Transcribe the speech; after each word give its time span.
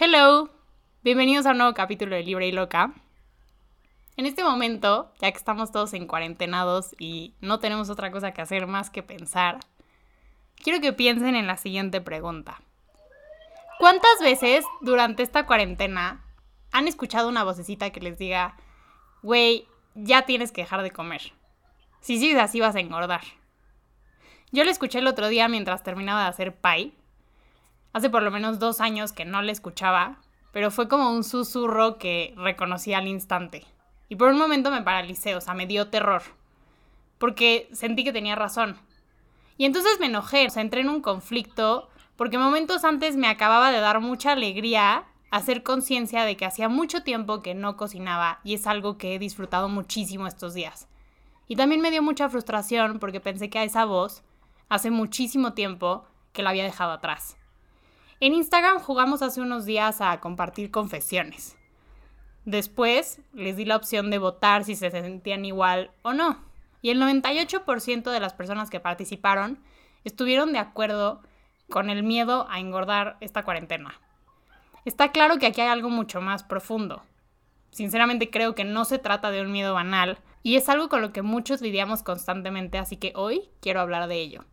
Hello, 0.00 0.48
bienvenidos 1.02 1.44
a 1.44 1.50
un 1.50 1.58
nuevo 1.58 1.74
capítulo 1.74 2.14
de 2.14 2.22
Libre 2.22 2.46
y 2.46 2.52
Loca. 2.52 2.92
En 4.16 4.26
este 4.26 4.44
momento, 4.44 5.12
ya 5.20 5.32
que 5.32 5.36
estamos 5.36 5.72
todos 5.72 5.92
en 5.92 6.06
cuarentenados 6.06 6.94
y 7.00 7.34
no 7.40 7.58
tenemos 7.58 7.90
otra 7.90 8.12
cosa 8.12 8.30
que 8.30 8.40
hacer 8.40 8.68
más 8.68 8.90
que 8.90 9.02
pensar, 9.02 9.58
quiero 10.54 10.80
que 10.80 10.92
piensen 10.92 11.34
en 11.34 11.48
la 11.48 11.56
siguiente 11.56 12.00
pregunta. 12.00 12.60
¿Cuántas 13.80 14.20
veces 14.20 14.64
durante 14.82 15.24
esta 15.24 15.46
cuarentena 15.46 16.24
han 16.70 16.86
escuchado 16.86 17.28
una 17.28 17.42
vocecita 17.42 17.90
que 17.90 17.98
les 17.98 18.18
diga, 18.18 18.56
güey, 19.24 19.66
ya 19.96 20.26
tienes 20.26 20.52
que 20.52 20.60
dejar 20.60 20.82
de 20.82 20.92
comer? 20.92 21.32
Si 22.02 22.20
sigues 22.20 22.38
así 22.38 22.60
vas 22.60 22.76
a 22.76 22.80
engordar. 22.80 23.22
Yo 24.52 24.62
la 24.62 24.70
escuché 24.70 25.00
el 25.00 25.08
otro 25.08 25.26
día 25.26 25.48
mientras 25.48 25.82
terminaba 25.82 26.22
de 26.22 26.28
hacer 26.28 26.54
pie 26.54 26.92
hace 27.98 28.10
por 28.10 28.22
lo 28.22 28.30
menos 28.30 28.58
dos 28.58 28.80
años 28.80 29.12
que 29.12 29.24
no 29.24 29.42
le 29.42 29.52
escuchaba, 29.52 30.18
pero 30.52 30.70
fue 30.70 30.88
como 30.88 31.12
un 31.12 31.24
susurro 31.24 31.98
que 31.98 32.32
reconocí 32.36 32.94
al 32.94 33.06
instante. 33.06 33.66
Y 34.08 34.16
por 34.16 34.30
un 34.30 34.38
momento 34.38 34.70
me 34.70 34.82
paralicé, 34.82 35.34
o 35.34 35.40
sea, 35.40 35.54
me 35.54 35.66
dio 35.66 35.88
terror, 35.88 36.22
porque 37.18 37.68
sentí 37.72 38.04
que 38.04 38.12
tenía 38.12 38.34
razón. 38.34 38.78
Y 39.56 39.64
entonces 39.64 39.98
me 40.00 40.06
enojé, 40.06 40.46
o 40.46 40.50
sea, 40.50 40.62
entré 40.62 40.80
en 40.80 40.88
un 40.88 41.02
conflicto, 41.02 41.88
porque 42.16 42.38
momentos 42.38 42.84
antes 42.84 43.16
me 43.16 43.28
acababa 43.28 43.70
de 43.70 43.80
dar 43.80 44.00
mucha 44.00 44.32
alegría 44.32 45.04
hacer 45.30 45.62
conciencia 45.62 46.24
de 46.24 46.36
que 46.36 46.46
hacía 46.46 46.68
mucho 46.68 47.02
tiempo 47.02 47.42
que 47.42 47.54
no 47.54 47.76
cocinaba 47.76 48.40
y 48.44 48.54
es 48.54 48.66
algo 48.66 48.96
que 48.96 49.14
he 49.14 49.18
disfrutado 49.18 49.68
muchísimo 49.68 50.26
estos 50.26 50.54
días. 50.54 50.88
Y 51.46 51.56
también 51.56 51.80
me 51.80 51.90
dio 51.90 52.02
mucha 52.02 52.28
frustración 52.28 52.98
porque 52.98 53.20
pensé 53.20 53.50
que 53.50 53.58
a 53.58 53.64
esa 53.64 53.84
voz 53.84 54.22
hace 54.68 54.90
muchísimo 54.90 55.52
tiempo 55.52 56.04
que 56.32 56.42
la 56.42 56.50
había 56.50 56.64
dejado 56.64 56.92
atrás. 56.92 57.36
En 58.20 58.34
Instagram 58.34 58.80
jugamos 58.80 59.22
hace 59.22 59.40
unos 59.40 59.64
días 59.64 60.00
a 60.00 60.18
compartir 60.18 60.72
confesiones. 60.72 61.56
Después 62.44 63.20
les 63.32 63.56
di 63.56 63.64
la 63.64 63.76
opción 63.76 64.10
de 64.10 64.18
votar 64.18 64.64
si 64.64 64.74
se 64.74 64.90
sentían 64.90 65.44
igual 65.44 65.92
o 66.02 66.12
no. 66.12 66.42
Y 66.82 66.90
el 66.90 67.00
98% 67.00 68.10
de 68.10 68.18
las 68.18 68.32
personas 68.32 68.70
que 68.70 68.80
participaron 68.80 69.60
estuvieron 70.02 70.52
de 70.52 70.58
acuerdo 70.58 71.22
con 71.70 71.90
el 71.90 72.02
miedo 72.02 72.48
a 72.50 72.58
engordar 72.58 73.18
esta 73.20 73.44
cuarentena. 73.44 74.00
Está 74.84 75.12
claro 75.12 75.38
que 75.38 75.46
aquí 75.46 75.60
hay 75.60 75.68
algo 75.68 75.88
mucho 75.88 76.20
más 76.20 76.42
profundo. 76.42 77.04
Sinceramente 77.70 78.30
creo 78.30 78.56
que 78.56 78.64
no 78.64 78.84
se 78.84 78.98
trata 78.98 79.30
de 79.30 79.42
un 79.42 79.52
miedo 79.52 79.74
banal 79.74 80.18
y 80.42 80.56
es 80.56 80.68
algo 80.68 80.88
con 80.88 81.02
lo 81.02 81.12
que 81.12 81.22
muchos 81.22 81.60
lidiamos 81.60 82.02
constantemente, 82.02 82.78
así 82.78 82.96
que 82.96 83.12
hoy 83.14 83.48
quiero 83.60 83.80
hablar 83.80 84.08
de 84.08 84.16
ello. 84.16 84.44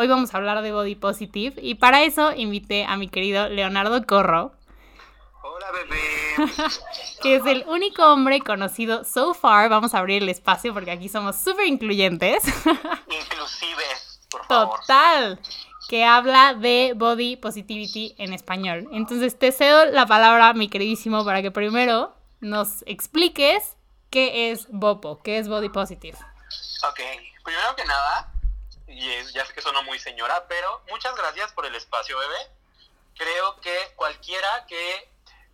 Hoy 0.00 0.06
vamos 0.06 0.32
a 0.32 0.38
hablar 0.38 0.62
de 0.62 0.72
Body 0.72 0.94
Positive 0.94 1.60
y 1.60 1.74
para 1.74 2.04
eso 2.04 2.32
invité 2.34 2.86
a 2.86 2.96
mi 2.96 3.08
querido 3.08 3.50
Leonardo 3.50 4.06
Corro. 4.06 4.54
Hola 5.42 5.66
bebé. 5.72 6.50
que 7.22 7.36
es 7.36 7.44
el 7.44 7.66
único 7.68 8.10
hombre 8.10 8.40
conocido 8.40 9.04
so 9.04 9.34
far. 9.34 9.68
Vamos 9.68 9.92
a 9.92 9.98
abrir 9.98 10.22
el 10.22 10.30
espacio 10.30 10.72
porque 10.72 10.90
aquí 10.90 11.10
somos 11.10 11.36
súper 11.36 11.66
incluyentes. 11.66 12.42
Inclusives, 13.08 14.22
por 14.30 14.46
favor. 14.46 14.80
Total. 14.80 15.38
Que 15.90 16.06
habla 16.06 16.54
de 16.54 16.94
body 16.96 17.36
positivity 17.36 18.14
en 18.16 18.32
español. 18.32 18.88
Entonces 18.92 19.38
te 19.38 19.52
cedo 19.52 19.84
la 19.84 20.06
palabra, 20.06 20.54
mi 20.54 20.70
queridísimo, 20.70 21.26
para 21.26 21.42
que 21.42 21.50
primero 21.50 22.16
nos 22.40 22.84
expliques 22.86 23.76
qué 24.08 24.50
es 24.50 24.66
BOPO, 24.70 25.20
qué 25.22 25.36
es 25.36 25.46
body 25.46 25.68
positive. 25.68 26.16
Ok, 26.88 27.00
primero 27.44 27.76
que 27.76 27.84
nada, 27.84 28.32
y 28.90 29.32
ya 29.32 29.46
sé 29.46 29.54
que 29.54 29.62
suena 29.62 29.82
muy 29.82 29.98
señora, 29.98 30.46
pero 30.48 30.82
muchas 30.90 31.14
gracias 31.14 31.52
por 31.52 31.64
el 31.64 31.74
espacio, 31.74 32.18
bebé. 32.18 32.50
Creo 33.16 33.60
que 33.60 33.92
cualquiera 33.96 34.66
que 34.66 35.10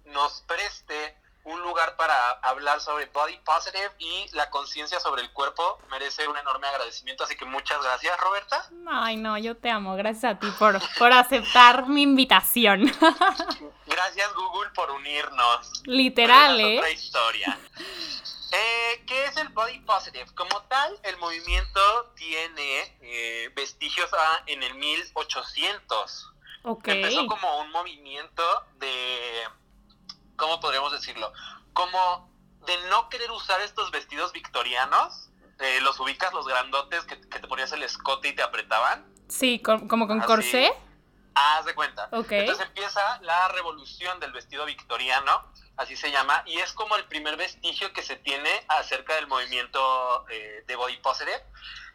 nos 0.07 0.43
preste 0.43 1.17
un 1.47 1.61
lugar 1.61 1.95
para 1.97 2.31
hablar 2.43 2.81
sobre 2.81 3.07
body 3.07 3.37
positive 3.39 3.93
y 3.99 4.27
la 4.33 4.51
conciencia 4.51 4.99
sobre 4.99 5.23
el 5.23 5.31
cuerpo 5.33 5.79
merece 5.91 6.27
un 6.27 6.37
enorme 6.37 6.67
agradecimiento, 6.67 7.23
así 7.23 7.37
que 7.37 7.45
muchas 7.45 7.81
gracias, 7.83 8.19
Roberta. 8.19 8.69
Ay, 8.89 9.17
no, 9.17 9.39
yo 9.39 9.57
te 9.57 9.71
amo, 9.71 9.95
gracias 9.95 10.35
a 10.35 10.39
ti 10.41 10.49
por, 10.59 10.81
por 10.99 11.13
aceptar 11.13 11.87
mi 11.87 12.03
invitación. 12.03 12.93
Gracias, 13.87 14.35
Google, 14.35 14.71
por 14.71 14.91
unirnos. 14.91 15.83
Literal, 15.85 16.61
¿eh? 16.61 16.79
Otra 16.79 16.91
historia. 16.91 17.59
Eh, 18.53 19.03
¿Qué 19.07 19.25
es 19.25 19.37
el 19.37 19.49
body 19.49 19.81
positive? 19.81 20.27
Como 20.35 20.63
tal, 20.63 20.99
el 21.03 21.17
movimiento 21.19 22.13
tiene 22.15 22.97
eh, 23.01 23.51
vestigios 23.55 24.13
a, 24.13 24.43
en 24.47 24.63
el 24.63 24.75
1800. 24.75 26.33
Okay. 26.63 27.03
Empezó 27.03 27.27
como 27.27 27.61
un 27.61 27.71
movimiento 27.71 28.43
de, 28.79 29.45
¿cómo 30.37 30.61
podríamos 30.61 30.93
decirlo? 30.93 31.33
Como 31.73 32.31
de 32.67 32.77
no 32.89 33.09
querer 33.09 33.31
usar 33.31 33.61
estos 33.61 33.91
vestidos 33.91 34.33
victorianos. 34.33 35.31
Eh, 35.59 35.81
los 35.81 35.99
ubicas, 36.01 36.35
los 36.35 36.47
grandotes 36.47 37.05
que, 37.05 37.19
que, 37.21 37.39
te 37.39 37.49
ponías 37.49 37.73
el 37.73 37.83
escote 37.83 38.29
y 38.29 38.35
te 38.35 38.43
apretaban. 38.43 39.07
Sí, 39.29 39.61
como 39.61 40.07
con 40.07 40.21
corsé. 40.21 40.73
Haz 41.35 41.65
de 41.67 41.75
cuenta. 41.75 42.09
Okay. 42.13 42.41
Entonces 42.41 42.67
empieza 42.67 43.21
la 43.23 43.49
revolución 43.49 44.21
del 44.21 44.33
vestido 44.33 44.65
victoriano 44.67 45.53
así 45.77 45.97
se 45.97 46.11
llama, 46.11 46.43
y 46.47 46.59
es 46.59 46.73
como 46.73 46.97
el 46.97 47.05
primer 47.05 47.37
vestigio 47.37 47.93
que 47.93 48.03
se 48.03 48.17
tiene 48.17 48.51
acerca 48.69 49.15
del 49.15 49.27
movimiento 49.27 50.27
eh, 50.29 50.65
de 50.67 50.77
body 50.77 50.97
positive. 50.99 51.43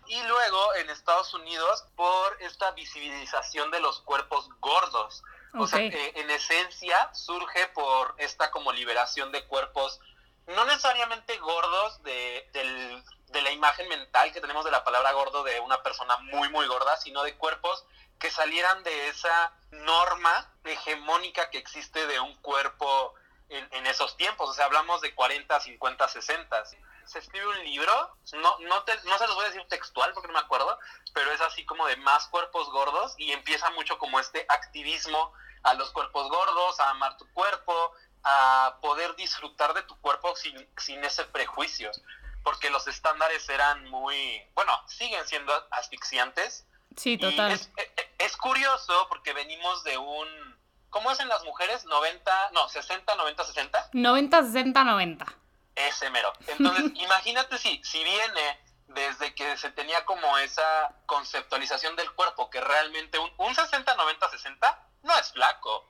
Y 0.07 0.21
luego 0.23 0.75
en 0.75 0.89
Estados 0.89 1.33
Unidos 1.33 1.85
por 1.95 2.37
esta 2.41 2.71
visibilización 2.71 3.71
de 3.71 3.79
los 3.79 4.01
cuerpos 4.01 4.49
gordos. 4.59 5.23
Okay. 5.53 5.61
O 5.61 5.67
sea, 5.67 5.79
que 5.79 6.13
en 6.15 6.29
esencia 6.29 7.13
surge 7.13 7.67
por 7.67 8.15
esta 8.17 8.51
como 8.51 8.71
liberación 8.71 9.31
de 9.31 9.45
cuerpos, 9.45 9.99
no 10.47 10.65
necesariamente 10.65 11.37
gordos 11.37 12.01
de, 12.03 12.49
del, 12.53 13.03
de 13.27 13.41
la 13.41 13.51
imagen 13.51 13.87
mental 13.89 14.31
que 14.31 14.41
tenemos 14.41 14.65
de 14.65 14.71
la 14.71 14.83
palabra 14.83 15.11
gordo 15.13 15.43
de 15.43 15.59
una 15.59 15.81
persona 15.83 16.17
muy, 16.17 16.49
muy 16.49 16.67
gorda, 16.67 16.97
sino 16.97 17.23
de 17.23 17.35
cuerpos 17.35 17.85
que 18.19 18.29
salieran 18.29 18.83
de 18.83 19.07
esa 19.09 19.53
norma 19.71 20.53
hegemónica 20.63 21.49
que 21.49 21.57
existe 21.57 22.05
de 22.07 22.19
un 22.19 22.35
cuerpo 22.41 23.15
en, 23.51 23.67
en, 23.71 23.85
esos 23.87 24.15
tiempos, 24.17 24.49
o 24.49 24.53
sea, 24.53 24.65
hablamos 24.65 25.01
de 25.01 25.13
40, 25.13 25.59
50, 25.59 26.07
60. 26.07 26.65
Se 27.05 27.19
escribe 27.19 27.47
un 27.47 27.63
libro, 27.63 28.15
no, 28.33 28.59
no, 28.59 28.83
te, 28.83 28.93
no 29.03 29.17
se 29.17 29.27
los 29.27 29.35
voy 29.35 29.45
a 29.45 29.49
decir 29.49 29.65
textual 29.67 30.11
porque 30.13 30.27
no 30.27 30.33
me 30.33 30.39
acuerdo, 30.39 30.79
pero 31.13 31.31
es 31.31 31.41
así 31.41 31.65
como 31.65 31.85
de 31.87 31.97
más 31.97 32.27
cuerpos 32.27 32.69
gordos 32.71 33.13
y 33.17 33.31
empieza 33.31 33.69
mucho 33.71 33.97
como 33.97 34.19
este 34.19 34.45
activismo 34.47 35.33
a 35.63 35.73
los 35.73 35.91
cuerpos 35.91 36.29
gordos, 36.29 36.79
a 36.79 36.89
amar 36.91 37.17
tu 37.17 37.31
cuerpo, 37.33 37.91
a 38.23 38.77
poder 38.81 39.15
disfrutar 39.15 39.73
de 39.73 39.83
tu 39.83 39.99
cuerpo 39.99 40.35
sin, 40.35 40.67
sin 40.77 41.03
ese 41.03 41.25
prejuicio, 41.25 41.91
porque 42.43 42.69
los 42.69 42.87
estándares 42.87 43.47
eran 43.49 43.89
muy, 43.89 44.41
bueno, 44.53 44.71
siguen 44.87 45.27
siendo 45.27 45.53
asfixiantes. 45.71 46.65
Sí, 46.95 47.17
total. 47.17 47.51
Es, 47.51 47.71
es, 47.75 47.89
es 48.19 48.37
curioso 48.37 49.07
porque 49.09 49.33
venimos 49.33 49.83
de 49.83 49.97
un 49.97 50.50
¿Cómo 50.91 51.09
hacen 51.09 51.27
las 51.29 51.43
mujeres? 51.45 51.85
90, 51.85 52.51
no, 52.51 52.69
60, 52.69 53.15
90, 53.15 53.43
60. 53.45 53.89
90, 53.93 54.43
60, 54.43 54.83
90. 54.83 55.25
Ese 55.73 56.09
mero. 56.11 56.31
Entonces, 56.47 56.91
imagínate 56.95 57.57
si, 57.57 57.81
si 57.83 58.03
viene 58.03 58.59
desde 58.89 59.33
que 59.33 59.57
se 59.57 59.71
tenía 59.71 60.03
como 60.03 60.37
esa 60.37 60.93
conceptualización 61.05 61.95
del 61.95 62.11
cuerpo, 62.11 62.49
que 62.49 62.59
realmente 62.59 63.17
un, 63.17 63.31
un 63.37 63.55
60, 63.55 63.95
90, 63.95 64.29
60 64.29 64.87
no 65.03 65.17
es 65.17 65.31
flaco. 65.31 65.87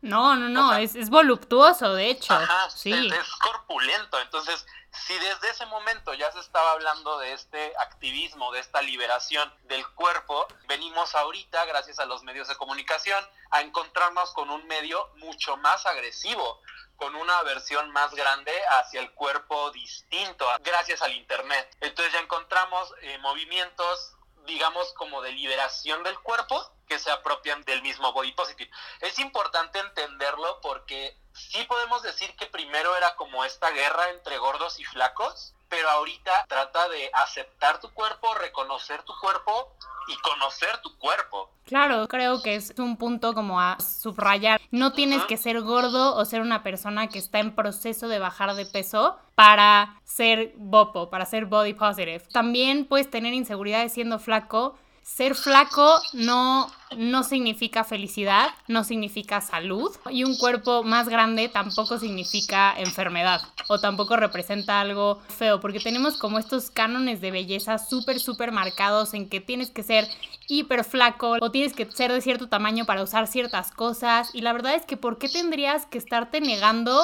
No, 0.00 0.34
no, 0.34 0.48
no, 0.48 0.68
o 0.68 0.70
sea, 0.70 0.80
es, 0.80 0.94
es, 0.94 1.10
voluptuoso, 1.10 1.94
de 1.94 2.08
hecho. 2.08 2.32
Ajá, 2.32 2.70
sí. 2.70 2.92
Es, 2.92 3.12
es, 3.12 3.30
corpulento. 3.42 4.18
Entonces, 4.20 4.64
si 5.08 5.18
desde 5.18 5.48
ese 5.48 5.64
momento 5.64 6.12
ya 6.12 6.30
se 6.32 6.40
estaba 6.40 6.72
hablando 6.72 7.18
de 7.18 7.32
este 7.32 7.72
activismo, 7.78 8.52
de 8.52 8.60
esta 8.60 8.82
liberación 8.82 9.50
del 9.62 9.88
cuerpo, 9.94 10.46
venimos 10.66 11.14
ahorita, 11.14 11.64
gracias 11.64 11.98
a 11.98 12.04
los 12.04 12.22
medios 12.24 12.46
de 12.46 12.56
comunicación, 12.56 13.24
a 13.50 13.62
encontrarnos 13.62 14.32
con 14.32 14.50
un 14.50 14.66
medio 14.66 15.08
mucho 15.16 15.56
más 15.56 15.86
agresivo, 15.86 16.60
con 16.96 17.14
una 17.14 17.42
versión 17.44 17.90
más 17.90 18.14
grande 18.14 18.52
hacia 18.80 19.00
el 19.00 19.10
cuerpo 19.12 19.70
distinto, 19.70 20.46
gracias 20.60 21.00
al 21.00 21.14
Internet. 21.14 21.74
Entonces 21.80 22.12
ya 22.12 22.20
encontramos 22.20 22.92
eh, 23.00 23.16
movimientos 23.18 24.14
digamos, 24.48 24.92
como 24.94 25.20
de 25.20 25.30
liberación 25.32 26.02
del 26.02 26.18
cuerpo 26.20 26.72
que 26.88 26.98
se 26.98 27.10
apropian 27.10 27.62
del 27.64 27.82
mismo 27.82 28.12
body 28.12 28.32
positive. 28.32 28.70
Es 29.00 29.18
importante 29.18 29.78
entenderlo 29.78 30.60
porque 30.62 31.16
sí 31.32 31.62
podemos 31.64 32.02
decir 32.02 32.34
que 32.36 32.46
primero 32.46 32.96
era 32.96 33.14
como 33.16 33.44
esta 33.44 33.70
guerra 33.70 34.10
entre 34.10 34.38
gordos 34.38 34.80
y 34.80 34.84
flacos, 34.84 35.54
pero 35.68 35.88
ahorita 35.90 36.46
trata 36.48 36.88
de 36.88 37.10
aceptar 37.12 37.80
tu 37.80 37.92
cuerpo, 37.92 38.34
reconocer 38.34 39.02
tu 39.02 39.12
cuerpo 39.20 39.74
y 40.08 40.16
conocer 40.22 40.78
tu 40.82 40.96
cuerpo. 40.96 41.50
Claro, 41.66 42.08
creo 42.08 42.42
que 42.42 42.54
es 42.54 42.72
un 42.78 42.96
punto 42.96 43.34
como 43.34 43.60
a 43.60 43.78
subrayar. 43.78 44.58
No 44.70 44.92
tienes 44.92 45.18
uh 45.18 45.22
-huh. 45.24 45.26
que 45.26 45.36
ser 45.36 45.60
gordo 45.60 46.16
o 46.16 46.24
ser 46.24 46.40
una 46.40 46.62
persona 46.62 47.08
que 47.08 47.18
está 47.18 47.40
en 47.40 47.54
proceso 47.54 48.08
de 48.08 48.18
bajar 48.18 48.54
de 48.54 48.64
peso 48.64 49.18
para 49.34 50.00
ser 50.04 50.54
bopo, 50.56 51.10
para 51.10 51.26
ser 51.26 51.44
body 51.44 51.74
positive. 51.74 52.20
También 52.32 52.86
puedes 52.86 53.10
tener 53.10 53.34
inseguridades 53.34 53.92
siendo 53.92 54.18
flaco 54.18 54.78
ser 55.08 55.34
flaco 55.34 56.00
no, 56.12 56.70
no 56.96 57.24
significa 57.24 57.82
felicidad, 57.82 58.50
no 58.68 58.84
significa 58.84 59.40
salud 59.40 59.90
y 60.10 60.22
un 60.22 60.36
cuerpo 60.36 60.84
más 60.84 61.08
grande 61.08 61.48
tampoco 61.48 61.98
significa 61.98 62.74
enfermedad 62.78 63.40
o 63.68 63.80
tampoco 63.80 64.16
representa 64.16 64.80
algo 64.80 65.20
feo 65.28 65.60
porque 65.60 65.80
tenemos 65.80 66.18
como 66.18 66.38
estos 66.38 66.70
cánones 66.70 67.20
de 67.20 67.30
belleza 67.30 67.78
súper, 67.78 68.20
súper 68.20 68.52
marcados 68.52 69.14
en 69.14 69.28
que 69.28 69.40
tienes 69.40 69.70
que 69.70 69.82
ser 69.82 70.06
hiper 70.46 70.84
flaco 70.84 71.36
o 71.40 71.50
tienes 71.50 71.72
que 71.72 71.90
ser 71.90 72.12
de 72.12 72.20
cierto 72.20 72.48
tamaño 72.48 72.84
para 72.84 73.02
usar 73.02 73.26
ciertas 73.26 73.72
cosas 73.72 74.30
y 74.34 74.42
la 74.42 74.52
verdad 74.52 74.74
es 74.74 74.84
que 74.84 74.98
¿por 74.98 75.18
qué 75.18 75.28
tendrías 75.28 75.86
que 75.86 75.98
estarte 75.98 76.40
negando 76.40 77.02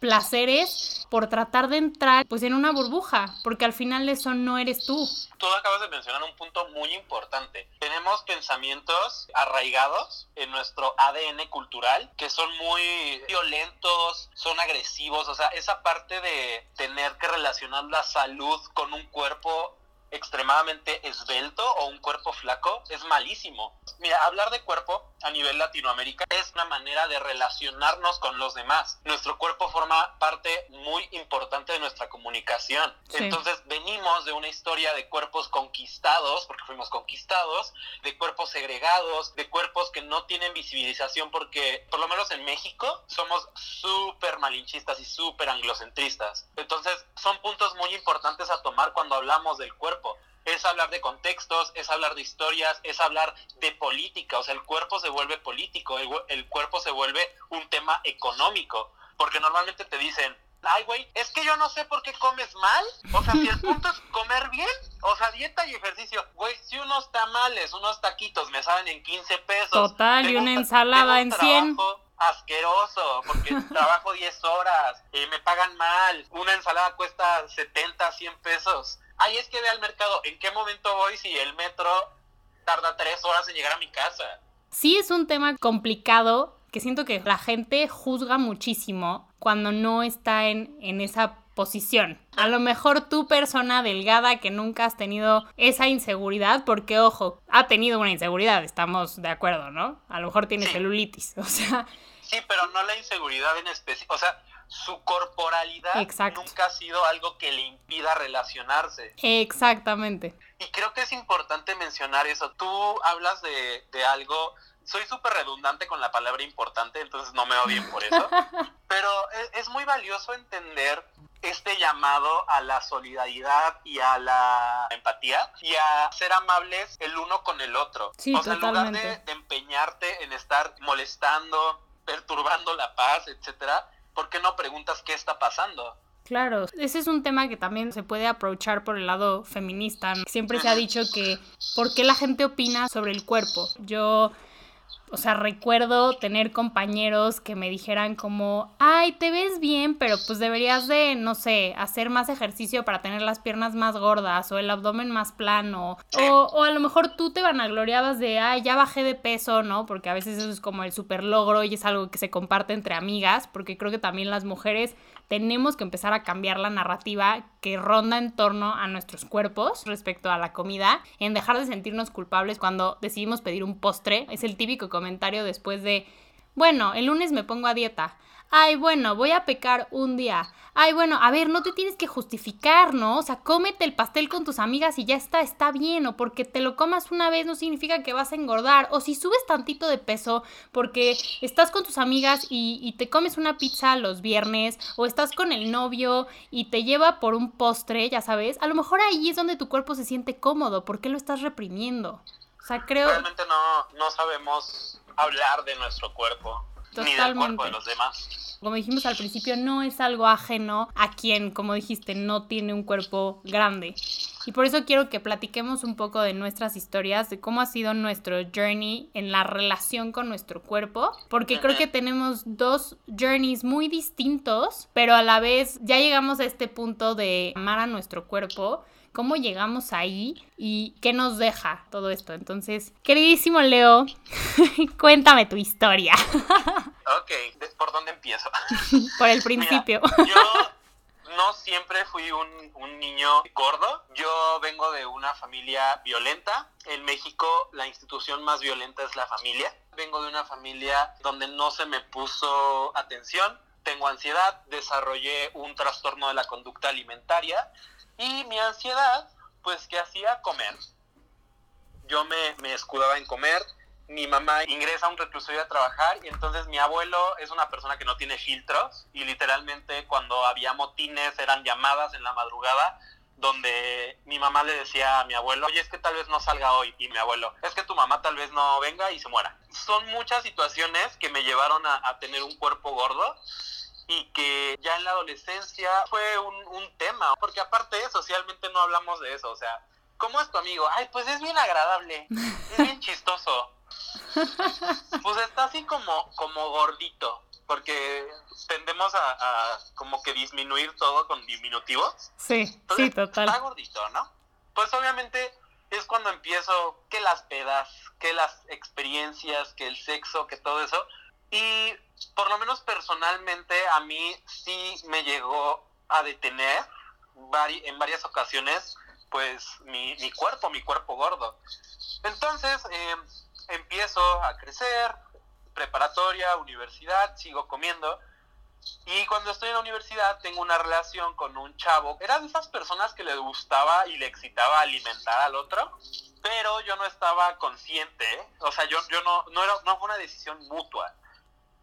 placeres 0.00 1.06
por 1.10 1.28
tratar 1.28 1.68
de 1.68 1.78
entrar 1.78 2.26
pues 2.26 2.42
en 2.42 2.54
una 2.54 2.72
burbuja, 2.72 3.34
porque 3.42 3.64
al 3.64 3.72
final 3.72 4.08
eso 4.08 4.34
no 4.34 4.58
eres 4.58 4.84
tú. 4.84 5.08
Tú 5.38 5.46
acabas 5.46 5.80
de 5.82 5.88
mencionar 5.88 6.22
un 6.22 6.34
punto 6.36 6.68
muy 6.70 6.92
importante. 6.94 7.68
Tenemos 7.78 8.22
pensamientos 8.22 9.28
arraigados 9.34 10.28
en 10.34 10.50
nuestro 10.50 10.94
ADN 10.98 11.48
cultural 11.48 12.10
que 12.16 12.30
son 12.30 12.48
muy 12.58 12.82
violentos, 13.28 14.30
son 14.34 14.58
agresivos, 14.60 15.28
o 15.28 15.34
sea, 15.34 15.48
esa 15.48 15.82
parte 15.82 16.20
de 16.20 16.66
tener 16.76 17.16
que 17.18 17.28
relacionar 17.28 17.84
la 17.84 18.02
salud 18.02 18.60
con 18.74 18.92
un 18.92 19.04
cuerpo 19.06 19.76
extremadamente 20.10 21.06
esbelto 21.08 21.64
o 21.76 21.86
un 21.86 21.98
cuerpo 21.98 22.32
flaco 22.32 22.82
es 22.88 23.02
malísimo. 23.04 23.78
Mira, 23.98 24.18
hablar 24.24 24.50
de 24.50 24.62
cuerpo 24.62 25.12
a 25.22 25.30
nivel 25.30 25.58
Latinoamérica 25.58 26.24
es 26.30 26.52
una 26.52 26.64
manera 26.66 27.08
de 27.08 27.18
relacionarnos 27.18 28.18
con 28.18 28.38
los 28.38 28.54
demás. 28.54 28.98
Nuestro 29.04 29.38
cuerpo 29.38 29.68
forma 29.70 30.18
parte 30.18 30.66
muy 30.70 31.08
importante 31.12 31.72
de 31.72 31.78
nuestra 31.78 32.08
comunicación. 32.08 32.94
Entonces 33.14 33.62
venimos 33.66 34.24
de 34.24 34.32
una 34.32 34.48
historia 34.48 34.94
de 34.94 35.08
cuerpos 35.08 35.48
conquistados, 35.48 36.46
porque 36.46 36.64
fuimos 36.66 36.88
conquistados, 36.90 37.72
de 38.02 38.16
cuerpos 38.16 38.50
segregados, 38.50 39.34
de 39.34 39.48
cuerpos 39.48 39.90
que 39.90 40.02
no 40.02 40.24
tienen 40.24 40.52
visibilización 40.54 41.30
porque, 41.30 41.86
por 41.90 42.00
lo 42.00 42.08
menos 42.08 42.30
en 42.30 42.44
México, 42.44 43.04
somos 43.06 43.48
súper 43.54 44.38
malinchistas 44.38 45.00
y 45.00 45.04
súper 45.04 45.48
anglocentristas. 45.48 46.48
Entonces 46.56 47.04
son 47.16 47.40
puntos 47.40 47.74
muy 47.76 47.94
importantes 47.94 48.50
a 48.50 48.62
tomar 48.62 48.92
cuando 48.92 49.14
hablamos 49.16 49.58
del 49.58 49.74
cuerpo 49.74 50.05
es 50.56 50.64
hablar 50.64 50.90
de 50.90 51.00
contextos, 51.00 51.70
es 51.74 51.88
hablar 51.90 52.14
de 52.14 52.22
historias, 52.22 52.80
es 52.82 53.00
hablar 53.00 53.34
de 53.56 53.72
política, 53.72 54.38
o 54.38 54.42
sea, 54.42 54.54
el 54.54 54.62
cuerpo 54.62 54.98
se 54.98 55.08
vuelve 55.08 55.38
político, 55.38 55.98
el, 56.28 56.48
cuerpo 56.48 56.80
se 56.80 56.90
vuelve 56.90 57.20
un 57.50 57.68
tema 57.68 58.00
económico, 58.04 58.92
porque 59.16 59.38
normalmente 59.40 59.84
te 59.84 59.98
dicen, 59.98 60.36
ay, 60.62 60.84
güey, 60.84 61.08
es 61.14 61.30
que 61.30 61.44
yo 61.44 61.56
no 61.56 61.68
sé 61.68 61.84
por 61.84 62.02
qué 62.02 62.12
comes 62.14 62.52
mal. 62.56 62.84
O 63.12 63.22
sea, 63.22 63.34
si 63.34 63.48
el 63.48 63.60
punto 63.62 63.88
es 63.88 64.00
comer 64.10 64.48
bien, 64.50 64.68
o 65.02 65.16
sea, 65.16 65.30
dieta 65.30 65.66
y 65.66 65.74
ejercicio. 65.74 66.24
Güey, 66.34 66.54
si 66.64 66.78
unos 66.78 67.10
tamales, 67.12 67.72
unos 67.72 68.00
taquitos 68.00 68.50
me 68.50 68.62
salen 68.62 68.88
en 68.88 69.02
15 69.02 69.38
pesos. 69.38 69.70
Total, 69.70 70.28
y 70.28 70.36
una 70.36 70.52
ensalada 70.52 71.20
en 71.20 71.32
100 71.32 71.76
asqueroso, 72.18 73.22
porque 73.26 73.54
trabajo 73.68 74.12
10 74.12 74.44
horas, 74.44 75.02
y 75.12 75.26
me 75.26 75.38
pagan 75.40 75.76
mal, 75.76 76.26
una 76.30 76.54
ensalada 76.54 76.96
cuesta 76.96 77.46
70, 77.48 78.10
100 78.12 78.38
pesos. 78.38 78.98
Ay, 79.18 79.36
es 79.36 79.48
que 79.48 79.60
ve 79.60 79.68
al 79.68 79.80
mercado, 79.80 80.20
¿en 80.24 80.38
qué 80.38 80.50
momento 80.50 80.94
voy 80.96 81.16
si 81.16 81.36
el 81.36 81.54
metro 81.54 81.90
tarda 82.64 82.96
tres 82.96 83.24
horas 83.24 83.48
en 83.48 83.54
llegar 83.54 83.72
a 83.72 83.78
mi 83.78 83.88
casa? 83.88 84.24
Sí 84.70 84.96
es 84.96 85.10
un 85.10 85.26
tema 85.26 85.56
complicado 85.56 86.58
que 86.70 86.80
siento 86.80 87.04
que 87.04 87.20
la 87.20 87.38
gente 87.38 87.88
juzga 87.88 88.36
muchísimo 88.38 89.32
cuando 89.38 89.72
no 89.72 90.02
está 90.02 90.48
en, 90.48 90.76
en 90.80 91.00
esa 91.00 91.38
posición. 91.56 92.20
A 92.36 92.48
lo 92.48 92.60
mejor 92.60 93.08
tú 93.08 93.26
persona 93.26 93.82
delgada 93.82 94.38
que 94.40 94.50
nunca 94.50 94.84
has 94.84 94.96
tenido 94.96 95.46
esa 95.56 95.88
inseguridad, 95.88 96.64
porque 96.66 97.00
ojo, 97.00 97.42
ha 97.48 97.66
tenido 97.66 97.98
una 97.98 98.10
inseguridad, 98.10 98.62
estamos 98.62 99.20
de 99.22 99.28
acuerdo, 99.28 99.70
¿no? 99.70 100.02
A 100.10 100.20
lo 100.20 100.26
mejor 100.26 100.46
tiene 100.46 100.66
celulitis, 100.66 101.32
o 101.38 101.44
sea... 101.44 101.86
Sí, 102.20 102.36
pero 102.46 102.66
no 102.68 102.82
la 102.82 102.96
inseguridad 102.96 103.56
en 103.58 103.68
especie, 103.68 104.06
o 104.10 104.18
sea, 104.18 104.38
su 104.68 105.02
corporalidad 105.04 105.94
nunca 106.34 106.66
ha 106.66 106.70
sido 106.70 107.04
algo 107.06 107.38
que 107.38 107.52
le 107.52 107.62
impida 107.62 108.14
relacionarse. 108.14 109.14
Exactamente. 109.22 110.34
Y 110.58 110.64
creo 110.70 110.92
que 110.92 111.02
es 111.02 111.12
importante 111.12 111.74
mencionar 111.76 112.26
eso. 112.26 112.50
Tú 112.52 113.02
hablas 113.04 113.42
de, 113.42 113.86
de 113.92 114.04
algo, 114.04 114.54
soy 114.84 115.04
súper 115.06 115.32
redundante 115.34 115.86
con 115.86 116.00
la 116.00 116.10
palabra 116.10 116.42
importante, 116.42 117.00
entonces 117.00 117.34
no 117.34 117.46
me 117.46 117.56
odien 117.58 117.88
por 117.90 118.02
eso, 118.02 118.28
pero 118.88 119.30
es, 119.30 119.50
es, 119.60 119.68
muy 119.68 119.84
valioso 119.84 120.32
entender 120.34 121.04
este 121.42 121.76
llamado 121.76 122.48
a 122.50 122.60
la 122.62 122.80
solidaridad 122.80 123.80
y 123.84 124.00
a 124.00 124.18
la 124.18 124.88
empatía 124.90 125.52
y 125.60 125.74
a 125.74 126.10
ser 126.12 126.32
amables 126.32 126.96
el 127.00 127.16
uno 127.16 127.42
con 127.42 127.60
el 127.60 127.76
otro. 127.76 128.12
Sí, 128.18 128.34
o 128.34 128.42
sea, 128.42 128.54
en 128.54 128.60
lugar 128.60 128.92
de, 128.92 129.18
de 129.18 129.32
empeñarte 129.32 130.24
en 130.24 130.32
estar 130.32 130.74
molestando, 130.80 131.82
perturbando 132.04 132.74
la 132.74 132.94
paz, 132.94 133.28
etcétera, 133.28 133.88
¿por 134.16 134.28
qué 134.30 134.40
no 134.40 134.56
preguntas 134.56 135.02
qué 135.04 135.12
está 135.12 135.38
pasando? 135.38 135.94
Claro, 136.24 136.66
ese 136.76 136.98
es 136.98 137.06
un 137.06 137.22
tema 137.22 137.48
que 137.48 137.56
también 137.56 137.92
se 137.92 138.02
puede 138.02 138.26
aprovechar 138.26 138.82
por 138.82 138.98
el 138.98 139.06
lado 139.06 139.44
feminista. 139.44 140.14
Siempre 140.26 140.58
se 140.58 140.68
ha 140.68 140.74
dicho 140.74 141.02
que 141.14 141.38
¿por 141.76 141.94
qué 141.94 142.02
la 142.02 142.16
gente 142.16 142.44
opina 142.44 142.88
sobre 142.88 143.12
el 143.12 143.24
cuerpo? 143.24 143.68
Yo 143.78 144.32
o 145.10 145.16
sea, 145.16 145.34
recuerdo 145.34 146.14
tener 146.14 146.50
compañeros 146.50 147.40
que 147.40 147.54
me 147.54 147.70
dijeran 147.70 148.16
como, 148.16 148.74
ay, 148.78 149.12
te 149.12 149.30
ves 149.30 149.60
bien, 149.60 149.94
pero 149.94 150.16
pues 150.26 150.38
deberías 150.38 150.88
de, 150.88 151.14
no 151.14 151.34
sé, 151.34 151.74
hacer 151.76 152.10
más 152.10 152.28
ejercicio 152.28 152.84
para 152.84 153.02
tener 153.02 153.22
las 153.22 153.38
piernas 153.38 153.74
más 153.74 153.96
gordas 153.96 154.50
o 154.50 154.58
el 154.58 154.68
abdomen 154.68 155.10
más 155.10 155.32
plano. 155.32 155.96
O, 156.18 156.48
o 156.52 156.62
a 156.64 156.72
lo 156.72 156.80
mejor 156.80 157.16
tú 157.16 157.32
te 157.32 157.42
vanagloriabas 157.42 158.18
de, 158.18 158.40
ay, 158.40 158.62
ya 158.62 158.74
bajé 158.74 159.04
de 159.04 159.14
peso, 159.14 159.62
¿no? 159.62 159.86
Porque 159.86 160.10
a 160.10 160.14
veces 160.14 160.38
eso 160.38 160.50
es 160.50 160.60
como 160.60 160.82
el 160.82 160.92
super 160.92 161.22
logro 161.22 161.62
y 161.62 161.74
es 161.74 161.84
algo 161.84 162.10
que 162.10 162.18
se 162.18 162.30
comparte 162.30 162.72
entre 162.72 162.94
amigas, 162.94 163.46
porque 163.46 163.78
creo 163.78 163.92
que 163.92 163.98
también 163.98 164.30
las 164.30 164.44
mujeres 164.44 164.96
tenemos 165.28 165.76
que 165.76 165.84
empezar 165.84 166.12
a 166.12 166.22
cambiar 166.22 166.58
la 166.58 166.70
narrativa 166.70 167.46
que 167.60 167.76
ronda 167.76 168.18
en 168.18 168.34
torno 168.34 168.74
a 168.74 168.86
nuestros 168.86 169.24
cuerpos 169.24 169.84
respecto 169.86 170.30
a 170.30 170.38
la 170.38 170.52
comida, 170.52 171.00
en 171.18 171.34
dejar 171.34 171.58
de 171.58 171.66
sentirnos 171.66 172.10
culpables 172.10 172.58
cuando 172.58 172.98
decidimos 173.00 173.40
pedir 173.40 173.64
un 173.64 173.78
postre. 173.78 174.26
Es 174.30 174.44
el 174.44 174.56
típico 174.56 174.88
comentario 174.88 175.44
después 175.44 175.82
de, 175.82 176.06
bueno, 176.56 176.94
el 176.94 177.04
lunes 177.04 177.32
me 177.32 177.44
pongo 177.44 177.68
a 177.68 177.74
dieta. 177.74 178.16
Ay, 178.50 178.76
bueno, 178.76 179.14
voy 179.14 179.30
a 179.32 179.44
pecar 179.44 179.88
un 179.90 180.16
día. 180.16 180.48
Ay, 180.72 180.92
bueno, 180.92 181.18
a 181.20 181.30
ver, 181.30 181.48
no 181.50 181.62
te 181.62 181.72
tienes 181.72 181.96
que 181.96 182.06
justificar, 182.06 182.94
¿no? 182.94 183.18
O 183.18 183.22
sea, 183.22 183.40
cómete 183.40 183.84
el 183.84 183.94
pastel 183.94 184.28
con 184.30 184.44
tus 184.44 184.58
amigas 184.58 184.98
y 184.98 185.04
ya 185.04 185.16
está, 185.16 185.40
está 185.40 185.70
bien. 185.70 186.06
O 186.06 186.16
porque 186.16 186.46
te 186.46 186.60
lo 186.60 186.76
comas 186.76 187.10
una 187.10 187.28
vez 187.28 187.44
no 187.44 187.54
significa 187.54 188.02
que 188.02 188.14
vas 188.14 188.32
a 188.32 188.36
engordar. 188.36 188.88
O 188.90 189.00
si 189.00 189.14
subes 189.14 189.44
tantito 189.46 189.86
de 189.86 189.98
peso 189.98 190.44
porque 190.72 191.18
estás 191.42 191.70
con 191.70 191.84
tus 191.84 191.98
amigas 191.98 192.46
y, 192.48 192.78
y 192.82 192.92
te 192.92 193.10
comes 193.10 193.36
una 193.36 193.58
pizza 193.58 193.96
los 193.96 194.22
viernes. 194.22 194.78
O 194.96 195.04
estás 195.04 195.32
con 195.32 195.52
el 195.52 195.70
novio 195.70 196.26
y 196.50 196.70
te 196.70 196.84
lleva 196.84 197.20
por 197.20 197.34
un 197.34 197.50
postre, 197.52 198.08
ya 198.08 198.22
sabes. 198.22 198.56
A 198.62 198.66
lo 198.66 198.74
mejor 198.74 199.00
ahí 199.02 199.28
es 199.28 199.36
donde 199.36 199.56
tu 199.56 199.68
cuerpo 199.68 199.94
se 199.94 200.04
siente 200.04 200.38
cómodo. 200.38 200.86
¿Por 200.86 201.00
qué 201.00 201.10
lo 201.10 201.18
estás 201.18 201.42
reprimiendo? 201.42 202.22
O 202.62 202.66
sea, 202.66 202.84
creo... 202.84 203.08
Realmente 203.08 203.44
no, 203.46 203.98
no 203.98 204.10
sabemos 204.10 205.00
hablar 205.16 205.64
de 205.64 205.74
nuestro 205.76 206.12
cuerpo. 206.14 206.66
Totalmente. 206.90 207.20
Ni 207.20 207.26
del 207.26 207.36
cuerpo 207.36 207.64
de 207.64 207.70
los 207.70 207.84
demás. 207.84 208.58
Como 208.60 208.74
dijimos 208.74 209.04
al 209.04 209.16
principio, 209.16 209.56
no 209.56 209.82
es 209.82 210.00
algo 210.00 210.26
ajeno 210.26 210.88
a 210.94 211.10
quien, 211.10 211.50
como 211.50 211.74
dijiste, 211.74 212.14
no 212.14 212.46
tiene 212.46 212.72
un 212.72 212.84
cuerpo 212.84 213.42
grande. 213.44 213.94
Y 214.46 214.52
por 214.52 214.64
eso 214.64 214.84
quiero 214.84 215.10
que 215.10 215.20
platiquemos 215.20 215.84
un 215.84 215.94
poco 215.94 216.20
de 216.20 216.32
nuestras 216.32 216.76
historias, 216.76 217.28
de 217.28 217.38
cómo 217.38 217.60
ha 217.60 217.66
sido 217.66 217.92
nuestro 217.94 218.36
journey 218.54 219.10
en 219.12 219.30
la 219.30 219.44
relación 219.44 220.12
con 220.12 220.28
nuestro 220.28 220.62
cuerpo, 220.62 221.10
porque 221.28 221.60
creo 221.60 221.76
que 221.76 221.86
tenemos 221.86 222.42
dos 222.46 222.96
journeys 223.06 223.62
muy 223.62 223.88
distintos, 223.88 224.88
pero 224.94 225.14
a 225.14 225.22
la 225.22 225.40
vez 225.40 225.78
ya 225.82 225.98
llegamos 225.98 226.40
a 226.40 226.44
este 226.44 226.68
punto 226.68 227.14
de 227.14 227.52
amar 227.56 227.80
a 227.80 227.86
nuestro 227.86 228.26
cuerpo 228.26 228.84
cómo 229.16 229.36
llegamos 229.36 229.94
ahí 229.94 230.46
y 230.58 230.94
qué 231.00 231.14
nos 231.14 231.38
deja 231.38 231.86
todo 231.90 232.10
esto. 232.10 232.34
Entonces, 232.34 232.92
queridísimo 233.02 233.62
Leo, 233.62 234.04
cuéntame 235.00 235.46
tu 235.46 235.56
historia. 235.56 236.12
ok, 237.22 237.32
¿por 237.78 237.92
dónde 237.92 238.10
empiezo? 238.10 238.50
Por 239.18 239.28
el 239.28 239.42
principio. 239.42 240.02
yo 240.18 240.70
no 241.34 241.52
siempre 241.54 242.04
fui 242.04 242.30
un, 242.30 242.72
un, 242.74 242.98
niño 242.98 243.42
gordo. 243.54 244.04
Yo 244.14 244.60
vengo 244.60 244.92
de 244.92 245.06
una 245.06 245.32
familia 245.32 246.02
violenta. 246.04 246.68
En 246.84 247.02
México 247.06 247.46
la 247.72 247.86
institución 247.86 248.44
más 248.44 248.60
violenta 248.60 249.02
es 249.02 249.16
la 249.16 249.26
familia. 249.26 249.74
Vengo 249.96 250.22
de 250.22 250.28
una 250.28 250.44
familia 250.44 251.14
donde 251.22 251.48
no 251.48 251.70
se 251.70 251.86
me 251.86 252.00
puso 252.00 252.92
atención. 252.94 253.58
Tengo 253.82 254.08
ansiedad, 254.08 254.60
desarrollé 254.66 255.52
un 255.54 255.74
trastorno 255.74 256.28
de 256.28 256.34
la 256.34 256.44
conducta 256.44 256.90
alimentaria 256.90 257.70
y 258.18 258.44
mi 258.44 258.58
ansiedad, 258.58 259.28
pues, 259.62 259.86
¿qué 259.88 259.98
hacía? 259.98 260.40
Comer. 260.42 260.76
Yo 262.08 262.24
me, 262.24 262.54
me 262.62 262.72
escudaba 262.72 263.18
en 263.18 263.26
comer. 263.26 263.62
Mi 264.08 264.28
mamá 264.28 264.62
ingresa 264.64 265.06
a 265.06 265.08
un 265.08 265.16
reclusorio 265.16 265.60
a 265.60 265.68
trabajar 265.68 266.24
y 266.24 266.28
entonces 266.28 266.68
mi 266.68 266.78
abuelo 266.78 267.36
es 267.38 267.50
una 267.50 267.68
persona 267.68 267.98
que 267.98 268.04
no 268.04 268.16
tiene 268.16 268.38
filtros 268.38 269.08
y 269.12 269.24
literalmente 269.24 270.06
cuando 270.06 270.44
había 270.46 270.74
motines 270.74 271.36
eran 271.40 271.64
llamadas 271.64 272.14
en 272.14 272.22
la 272.22 272.32
madrugada 272.32 273.00
donde 273.36 274.18
mi 274.24 274.38
mamá 274.38 274.62
le 274.64 274.78
decía 274.78 275.20
a 275.20 275.24
mi 275.24 275.34
abuelo, 275.34 275.66
oye, 275.66 275.80
es 275.80 275.88
que 275.88 275.98
tal 275.98 276.14
vez 276.14 276.28
no 276.28 276.40
salga 276.40 276.72
hoy, 276.72 276.94
y 276.98 277.08
mi 277.08 277.18
abuelo, 277.18 277.54
es 277.62 277.74
que 277.74 277.82
tu 277.82 277.94
mamá 277.94 278.22
tal 278.22 278.34
vez 278.34 278.50
no 278.52 278.80
venga 278.80 279.10
y 279.12 279.18
se 279.18 279.28
muera. 279.28 279.58
Son 279.70 280.06
muchas 280.06 280.42
situaciones 280.42 281.16
que 281.18 281.28
me 281.28 281.42
llevaron 281.42 281.82
a, 281.86 282.18
tener 282.18 282.42
un 282.42 282.56
cuerpo 282.56 282.92
gordo 282.92 283.36
y 284.08 284.24
que 284.32 284.78
ya 284.82 284.96
en 284.96 285.04
la 285.04 285.10
adolescencia 285.10 285.90
fue 286.08 286.38
un, 286.38 286.54
un 286.68 286.98
tema, 286.98 287.34
porque 287.36 287.60
aparte 287.60 287.96
socialmente 288.10 288.68
no 288.70 288.80
hablamos 288.80 289.20
de 289.20 289.34
eso, 289.34 289.50
o 289.50 289.56
sea, 289.56 289.84
¿cómo 290.16 290.40
es 290.40 290.50
tu 290.50 290.58
amigo? 290.58 290.88
Ay, 290.94 291.08
pues 291.12 291.26
es 291.28 291.40
bien 291.40 291.56
agradable, 291.56 292.26
es 292.30 292.76
bien 292.78 293.00
chistoso. 293.00 293.72
Pues 295.22 295.36
está 295.38 295.64
así 295.64 295.84
como, 295.84 296.30
como 296.36 296.70
gordito, 296.70 297.42
porque 297.66 298.28
tendemos 298.68 299.14
a, 299.14 299.78
como 299.94 300.22
que 300.22 300.32
disminuir 300.32 300.94
todo 300.96 301.26
con 301.26 301.44
diminutivos. 301.46 302.32
Sí, 302.36 302.66
sí, 302.96 303.10
total. 303.10 303.48
Está 303.48 303.60
gordito, 303.60 304.08
¿no? 304.10 304.30
Pues 304.74 304.92
obviamente 304.92 305.54
es 305.90 306.04
cuando 306.04 306.30
empiezo 306.30 307.04
que 307.08 307.20
las 307.20 307.42
pedas, 307.42 307.88
que 308.18 308.32
las 308.32 308.62
experiencias, 308.68 309.72
que 309.74 309.86
el 309.86 309.96
sexo, 309.96 310.46
que 310.46 310.56
todo 310.56 310.82
eso. 310.82 311.06
Y 311.50 311.92
por 312.34 312.48
lo 312.48 312.58
menos 312.58 312.80
personalmente 312.80 313.74
a 313.88 314.00
mí 314.00 314.36
sí 314.46 314.96
me 315.08 315.22
llegó 315.22 315.88
a 316.08 316.22
detener 316.22 316.84
en 317.84 317.98
varias 317.98 318.24
ocasiones 318.24 318.96
pues 319.30 319.80
mi, 319.80 320.14
mi 320.16 320.30
cuerpo, 320.32 320.70
mi 320.70 320.82
cuerpo 320.82 321.16
gordo. 321.16 321.58
Entonces 322.22 322.82
eh, 322.90 323.16
empiezo 323.68 324.20
a 324.42 324.56
crecer, 324.56 325.14
preparatoria, 325.74 326.56
universidad, 326.56 327.36
sigo 327.36 327.68
comiendo. 327.68 328.18
Y 329.06 329.26
cuando 329.26 329.50
estoy 329.50 329.68
en 329.68 329.74
la 329.74 329.80
universidad 329.80 330.38
tengo 330.40 330.60
una 330.60 330.78
relación 330.78 331.34
con 331.34 331.56
un 331.56 331.76
chavo. 331.76 332.16
Era 332.20 332.38
de 332.38 332.46
esas 332.46 332.68
personas 332.68 333.12
que 333.14 333.24
le 333.24 333.36
gustaba 333.36 334.06
y 334.06 334.16
le 334.16 334.26
excitaba 334.26 334.80
alimentar 334.80 335.40
al 335.40 335.56
otro, 335.56 335.98
pero 336.42 336.80
yo 336.82 336.96
no 336.96 337.04
estaba 337.04 337.58
consciente. 337.58 338.48
O 338.60 338.70
sea, 338.70 338.84
yo, 338.84 338.98
yo 339.10 339.22
no, 339.22 339.44
no, 339.50 339.64
era, 339.64 339.74
no 339.84 339.98
fue 339.98 340.06
una 340.06 340.18
decisión 340.18 340.58
mutua, 340.68 341.12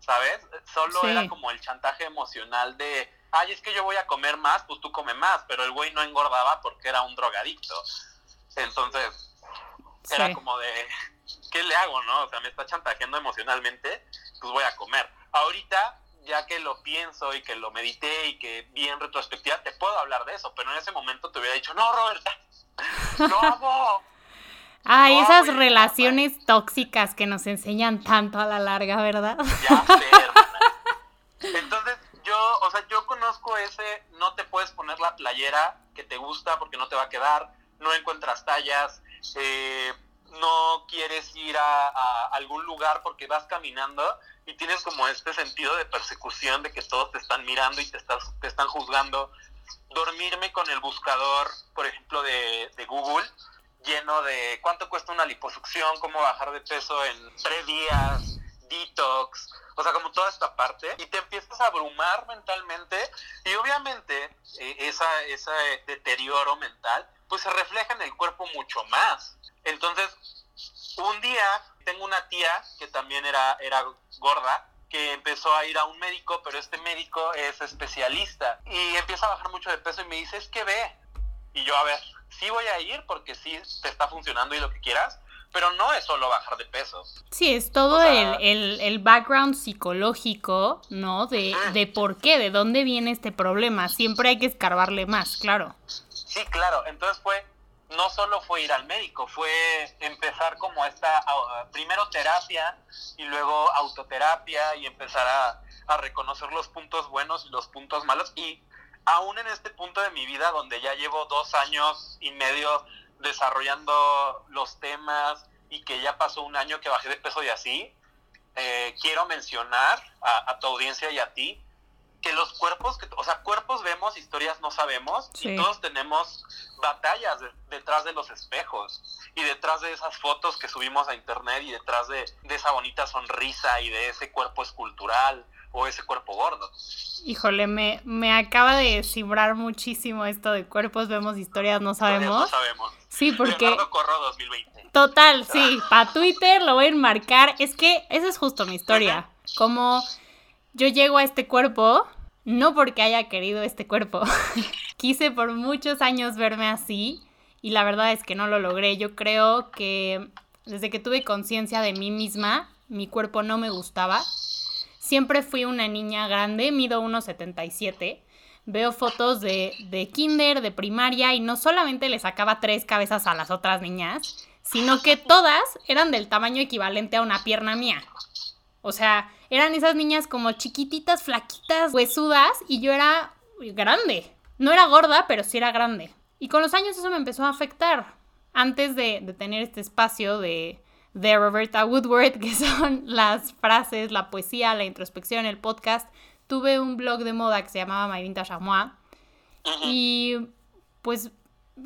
¿sabes? 0.04 0.42
Solo 0.74 1.08
era 1.08 1.28
como 1.30 1.50
el 1.50 1.60
chantaje 1.62 2.04
emocional 2.04 2.78
de, 2.78 3.10
ay, 3.32 3.52
es 3.52 3.62
que 3.62 3.74
yo 3.74 3.84
voy 3.84 3.96
a 3.96 4.06
comer 4.06 4.38
más, 4.38 4.64
pues 4.64 4.82
tú 4.82 4.92
come 4.92 5.14
más, 5.14 5.44
pero 5.48 5.64
el 5.64 5.72
güey 5.72 5.92
no 5.94 6.02
engordaba 6.02 6.60
porque 6.62 6.90
era 6.90 7.02
un 7.04 7.16
drogadicto. 7.16 7.74
Entonces, 8.56 9.34
era 10.10 10.34
como 10.34 10.58
de, 10.58 10.88
¿qué 11.52 11.64
le 11.64 11.76
hago, 11.76 12.02
no? 12.04 12.24
O 12.24 12.30
sea, 12.30 12.42
me 12.42 12.50
está 12.50 12.66
chantajeando 12.66 13.18
emocionalmente, 13.18 14.06
pues 14.42 14.52
voy 14.52 14.64
a 14.64 14.76
comer. 14.76 15.10
Ahorita, 15.32 16.02
ya 16.26 16.46
que 16.46 16.60
lo 16.60 16.84
pienso 16.84 17.34
y 17.34 17.42
que 17.42 17.56
lo 17.56 17.72
medité 17.72 18.28
y 18.28 18.40
que 18.40 18.68
vi 18.72 18.90
en 18.90 19.00
retrospectiva, 19.00 19.64
te 19.64 19.72
puedo 19.74 19.98
hablar 20.00 20.26
de 20.26 20.36
eso, 20.36 20.54
pero 20.54 20.72
en 20.72 20.78
ese 20.78 20.92
momento 20.92 21.32
te 21.32 21.40
hubiera 21.40 21.56
dicho, 21.56 21.74
no, 21.74 21.94
Roberta, 21.94 22.38
no 23.20 24.04
Ay, 24.86 25.18
esas 25.20 25.48
relaciones 25.48 26.46
tóxicas 26.46 27.16
que 27.16 27.26
nos 27.26 27.48
enseñan 27.48 28.04
tanto 28.04 28.40
a 28.40 28.46
la 28.46 28.60
larga, 28.60 28.98
¿verdad? 29.02 29.38
Ya 29.38 29.86
sé, 29.86 30.06
hermana. 30.12 30.60
Entonces, 31.40 31.98
yo, 32.24 32.60
o 32.62 32.72
sea, 32.72 32.86
yo 32.90 33.06
conozco 33.06 33.56
ese, 33.58 34.04
no 34.20 34.34
te 34.34 34.44
puedes 34.44 34.72
poner 34.72 35.00
la 35.00 35.16
playera 35.16 35.78
que 35.96 36.04
te 36.04 36.18
gusta 36.18 36.60
porque 36.60 36.78
no 36.78 36.88
te 36.88 36.96
va 36.96 37.04
a 37.04 37.10
quedar, 37.10 37.54
no 37.80 37.94
encuentras 37.94 38.44
tallas, 38.46 39.02
eh, 39.36 39.94
no 40.40 40.86
quieres 40.88 41.34
ir 41.36 41.56
a, 41.58 42.28
algún 42.34 42.66
lugar 42.66 43.02
porque 43.04 43.28
vas 43.28 43.46
caminando 43.46 44.04
y 44.46 44.56
tienes 44.56 44.82
como 44.82 45.08
este 45.08 45.34
sentido 45.34 45.76
de 45.78 45.86
persecución, 45.86 46.64
de 46.64 46.74
que 46.74 46.82
todos 46.82 47.12
te 47.12 47.20
están 47.20 47.46
mirando 47.46 47.80
y 47.80 47.86
te, 47.86 47.98
estás, 47.98 48.34
te 48.42 48.48
están 48.48 48.68
juzgando. 48.68 49.32
Dormirme 49.90 50.52
con 50.52 50.70
el 50.70 50.80
buscador, 50.80 51.50
por 51.74 51.86
ejemplo, 51.86 52.22
de, 52.24 52.70
de 52.76 52.86
Google, 52.86 53.26
lleno 53.84 54.22
de 54.24 54.60
cuánto 54.62 54.90
cuesta 54.90 55.12
una 55.12 55.26
liposucción, 55.26 56.00
cómo 56.00 56.22
bajar 56.22 56.52
de 56.52 56.62
peso 56.62 57.04
en 57.06 57.36
tres 57.38 57.66
días, 57.66 58.40
detox, 58.70 59.50
o 59.76 59.84
sea, 59.84 59.94
como 59.94 60.12
toda 60.12 60.30
esta 60.30 60.56
parte, 60.56 60.96
y 60.98 61.06
te 61.08 61.18
empiezas 61.18 61.60
a 61.62 61.68
abrumar 61.68 62.28
mentalmente, 62.28 62.98
y 63.46 63.54
obviamente 63.56 64.36
eh, 64.60 64.76
esa, 64.80 65.24
ese 65.24 65.52
deterioro 65.88 66.56
mental, 66.58 67.08
pues 67.28 67.42
se 67.42 67.50
refleja 67.50 67.94
en 67.94 68.02
el 68.04 68.16
cuerpo 68.16 68.46
mucho 68.54 68.84
más. 68.86 69.38
Entonces, 69.64 70.10
un 70.98 71.22
día 71.22 71.46
tengo 71.86 72.04
una 72.06 72.28
tía 72.30 72.64
que 72.78 72.88
también 72.88 73.26
era, 73.26 73.58
era 73.60 73.84
gorda, 74.20 74.70
que 74.90 75.14
empezó 75.14 75.54
a 75.56 75.66
ir 75.66 75.78
a 75.78 75.86
un 75.86 75.98
médico, 75.98 76.42
pero 76.44 76.60
este 76.60 76.78
médico 76.78 77.34
es 77.34 77.60
especialista 77.62 78.60
y 78.66 78.96
empieza 78.96 79.26
a 79.26 79.30
bajar 79.30 79.50
mucho 79.50 79.72
de 79.72 79.80
peso 79.80 80.02
y 80.02 80.06
me 80.06 80.18
dice, 80.18 80.38
es 80.38 80.48
que 80.50 80.64
ve. 80.64 80.96
Y 81.56 81.64
yo, 81.64 81.76
a 81.76 81.84
ver, 81.84 82.00
sí 82.40 82.50
voy 82.50 82.66
a 82.66 82.80
ir 82.82 83.04
porque 83.06 83.36
sí 83.36 83.58
te 83.82 83.90
está 83.90 84.08
funcionando 84.08 84.56
y 84.56 84.60
lo 84.60 84.72
que 84.72 84.80
quieras, 84.80 85.20
pero 85.52 85.72
no 85.74 85.94
es 85.94 86.04
solo 86.04 86.28
bajar 86.30 86.58
de 86.58 86.66
peso. 86.66 87.04
Sí, 87.32 87.54
es 87.54 87.72
todo 87.72 88.02
el, 88.02 88.82
el, 88.82 89.00
background 89.00 89.56
psicológico, 89.56 90.82
¿no? 90.90 91.28
De, 91.28 91.56
de 91.74 91.86
por 91.86 92.18
qué, 92.18 92.40
de 92.40 92.50
dónde 92.50 92.84
viene 92.84 93.12
este 93.12 93.32
problema. 93.32 93.88
Siempre 93.88 94.30
hay 94.30 94.40
que 94.40 94.48
escarbarle 94.48 95.06
más, 95.06 95.38
claro. 95.38 95.76
Sí, 95.86 96.44
claro. 96.46 96.84
Entonces 96.88 97.22
fue, 97.22 97.46
no 97.96 98.10
solo 98.10 98.42
fue 98.42 98.64
ir 98.64 98.74
al 98.74 98.86
médico, 98.86 99.28
fue 99.28 99.50
empezar 100.00 100.58
como 100.58 100.84
esta, 100.86 101.24
primero 101.72 102.10
terapia 102.10 102.76
y 103.18 103.24
luego 103.24 103.72
autoterapia 103.76 104.76
y 104.78 104.88
empezar 104.88 105.28
a, 105.28 105.60
reconocer 105.98 106.52
los 106.54 106.70
puntos 106.70 107.08
buenos 107.10 107.46
y 107.46 107.50
los 107.50 107.68
puntos 107.68 108.04
malos. 108.06 108.34
Y 108.36 108.60
aún 109.06 109.38
en 109.38 109.48
este 109.48 109.70
punto 109.70 110.02
de 110.02 110.12
mi 110.12 110.26
vida, 110.26 110.52
donde 110.52 110.82
ya 110.82 110.94
llevo 110.96 111.26
dos 111.26 111.54
años 111.56 112.18
y 112.20 112.32
medio 112.32 112.86
desarrollando 113.20 114.46
los 114.50 114.80
temas 114.80 115.46
y 115.70 115.84
que 115.84 116.02
ya 116.02 116.18
pasó 116.18 116.42
un 116.44 116.56
año 116.56 116.80
que 116.80 116.90
bajé 116.90 117.10
de 117.10 117.18
peso 117.18 117.44
y 117.44 117.50
así, 117.50 117.94
eh, 118.56 118.96
quiero 119.02 119.26
mencionar 119.26 120.04
a, 120.22 120.52
a 120.52 120.60
tu 120.60 120.68
audiencia 120.68 121.10
y 121.12 121.20
a 121.20 121.34
ti 121.34 121.64
que 122.24 122.34
los 122.34 122.54
cuerpos, 122.54 122.98
que, 122.98 123.08
o 123.18 123.24
sea, 123.24 123.42
cuerpos 123.44 123.84
vemos, 123.84 124.18
historias 124.18 124.60
no 124.62 124.72
sabemos, 124.72 125.30
y 125.42 125.56
todos 125.58 125.82
tenemos 125.82 126.44
batallas 126.82 127.40
detrás 127.70 128.06
de 128.06 128.14
los 128.14 128.30
espejos 128.32 129.04
y 129.36 129.44
detrás 129.44 129.82
de 129.82 129.92
esas 129.92 130.18
fotos 130.18 130.58
que 130.58 130.70
subimos 130.70 131.08
a 131.10 131.16
internet 131.16 131.64
y 131.64 131.72
detrás 131.72 132.08
de, 132.08 132.26
esa 132.50 132.72
bonita 132.72 133.06
sonrisa 133.08 133.82
y 133.82 133.90
de 133.90 134.10
ese 134.10 134.32
cuerpo 134.32 134.64
escultural 134.64 135.46
o 135.74 135.86
ese 135.88 136.04
cuerpo 136.04 136.34
gordo. 136.34 136.70
Híjole, 137.26 137.68
me, 137.68 138.00
me 138.06 138.32
acaba 138.32 138.78
de 138.78 139.04
cibrar 139.04 139.56
muchísimo 139.56 140.26
esto 140.26 140.52
de 140.52 140.66
cuerpos 140.66 141.10
vemos, 141.10 141.38
historias 141.38 141.82
no 141.82 141.94
sabemos. 141.94 142.42
no 142.42 142.48
sabemos. 142.48 142.94
Sí, 143.10 143.32
porque... 143.32 143.66
Leonardo 143.66 143.90
Corro 143.90 144.20
2020. 144.22 144.90
Total, 144.94 145.46
sí, 145.46 145.80
para 145.90 146.14
Twitter 146.14 146.62
lo 146.62 146.76
voy 146.76 146.86
a 146.86 146.90
enmarcar. 146.90 147.56
Es 147.60 147.76
que 147.76 148.06
esa 148.10 148.28
es 148.28 148.38
justo 148.38 148.66
mi 148.66 148.76
historia. 148.76 149.28
Como 149.56 150.02
yo 150.74 150.88
llego 150.88 151.18
a 151.18 151.24
este 151.24 151.48
cuerpo, 151.48 152.08
no 152.46 152.76
porque 152.76 153.02
haya 153.02 153.28
querido 153.30 153.64
este 153.64 153.88
cuerpo. 153.88 154.22
Quise 154.98 155.32
por 155.32 155.52
muchos 155.54 156.02
años 156.02 156.36
verme 156.36 156.68
así 156.68 157.22
y 157.62 157.72
la 157.72 157.84
verdad 157.84 158.12
es 158.12 158.22
que 158.24 158.36
no 158.36 158.48
lo 158.48 158.60
logré. 158.60 158.98
Yo 158.98 159.16
creo 159.16 159.72
que 159.72 160.28
desde 160.66 160.90
que 160.90 161.00
tuve 161.00 161.24
conciencia 161.24 161.82
de 161.82 161.94
mí 161.94 162.12
misma, 162.12 162.70
mi 162.88 163.08
cuerpo 163.08 163.42
no 163.42 163.58
me 163.58 163.70
gustaba. 163.70 164.22
Siempre 165.14 165.44
fui 165.44 165.64
una 165.64 165.88
niña 165.88 166.28
grande, 166.28 166.72
mido 166.72 167.04
1,77. 167.04 168.24
Veo 168.66 168.92
fotos 168.92 169.42
de, 169.42 169.76
de 169.92 170.10
kinder, 170.10 170.60
de 170.60 170.72
primaria 170.72 171.36
y 171.36 171.40
no 171.40 171.56
solamente 171.56 172.10
le 172.10 172.18
sacaba 172.18 172.60
tres 172.60 172.84
cabezas 172.84 173.28
a 173.28 173.36
las 173.36 173.52
otras 173.52 173.80
niñas, 173.84 174.48
sino 174.64 175.04
que 175.04 175.16
todas 175.16 175.62
eran 175.88 176.10
del 176.10 176.30
tamaño 176.30 176.64
equivalente 176.64 177.18
a 177.18 177.22
una 177.22 177.44
pierna 177.44 177.76
mía. 177.76 178.04
O 178.82 178.92
sea, 178.92 179.32
eran 179.52 179.76
esas 179.76 179.94
niñas 179.94 180.26
como 180.26 180.54
chiquititas, 180.54 181.22
flaquitas, 181.22 181.94
huesudas, 181.94 182.50
y 182.68 182.82
yo 182.82 182.92
era 182.92 183.36
grande. 183.60 184.26
No 184.58 184.72
era 184.72 184.88
gorda, 184.88 185.26
pero 185.28 185.44
sí 185.44 185.58
era 185.58 185.72
grande. 185.72 186.10
Y 186.40 186.48
con 186.48 186.64
los 186.64 186.74
años 186.74 186.98
eso 186.98 187.12
me 187.12 187.18
empezó 187.18 187.46
a 187.46 187.50
afectar. 187.50 188.16
Antes 188.52 188.96
de, 188.96 189.36
tener 189.38 189.62
este 189.62 189.80
espacio 189.80 190.40
de, 190.40 190.83
de 191.14 191.38
Roberta 191.38 191.86
Woodward, 191.86 192.34
que 192.40 192.54
son 192.54 193.04
las 193.06 193.54
frases, 193.54 194.12
la 194.12 194.30
poesía, 194.30 194.74
la 194.76 194.84
introspección, 194.84 195.46
el 195.46 195.58
podcast, 195.58 196.08
tuve 196.48 196.80
un 196.80 196.98
blog 196.98 197.24
de 197.24 197.34
moda 197.34 197.62
que 197.62 197.70
se 197.70 197.80
llamaba 197.80 198.14
My 198.14 198.22
Vintage 198.22 198.54
Y 199.84 200.48
pues 201.02 201.32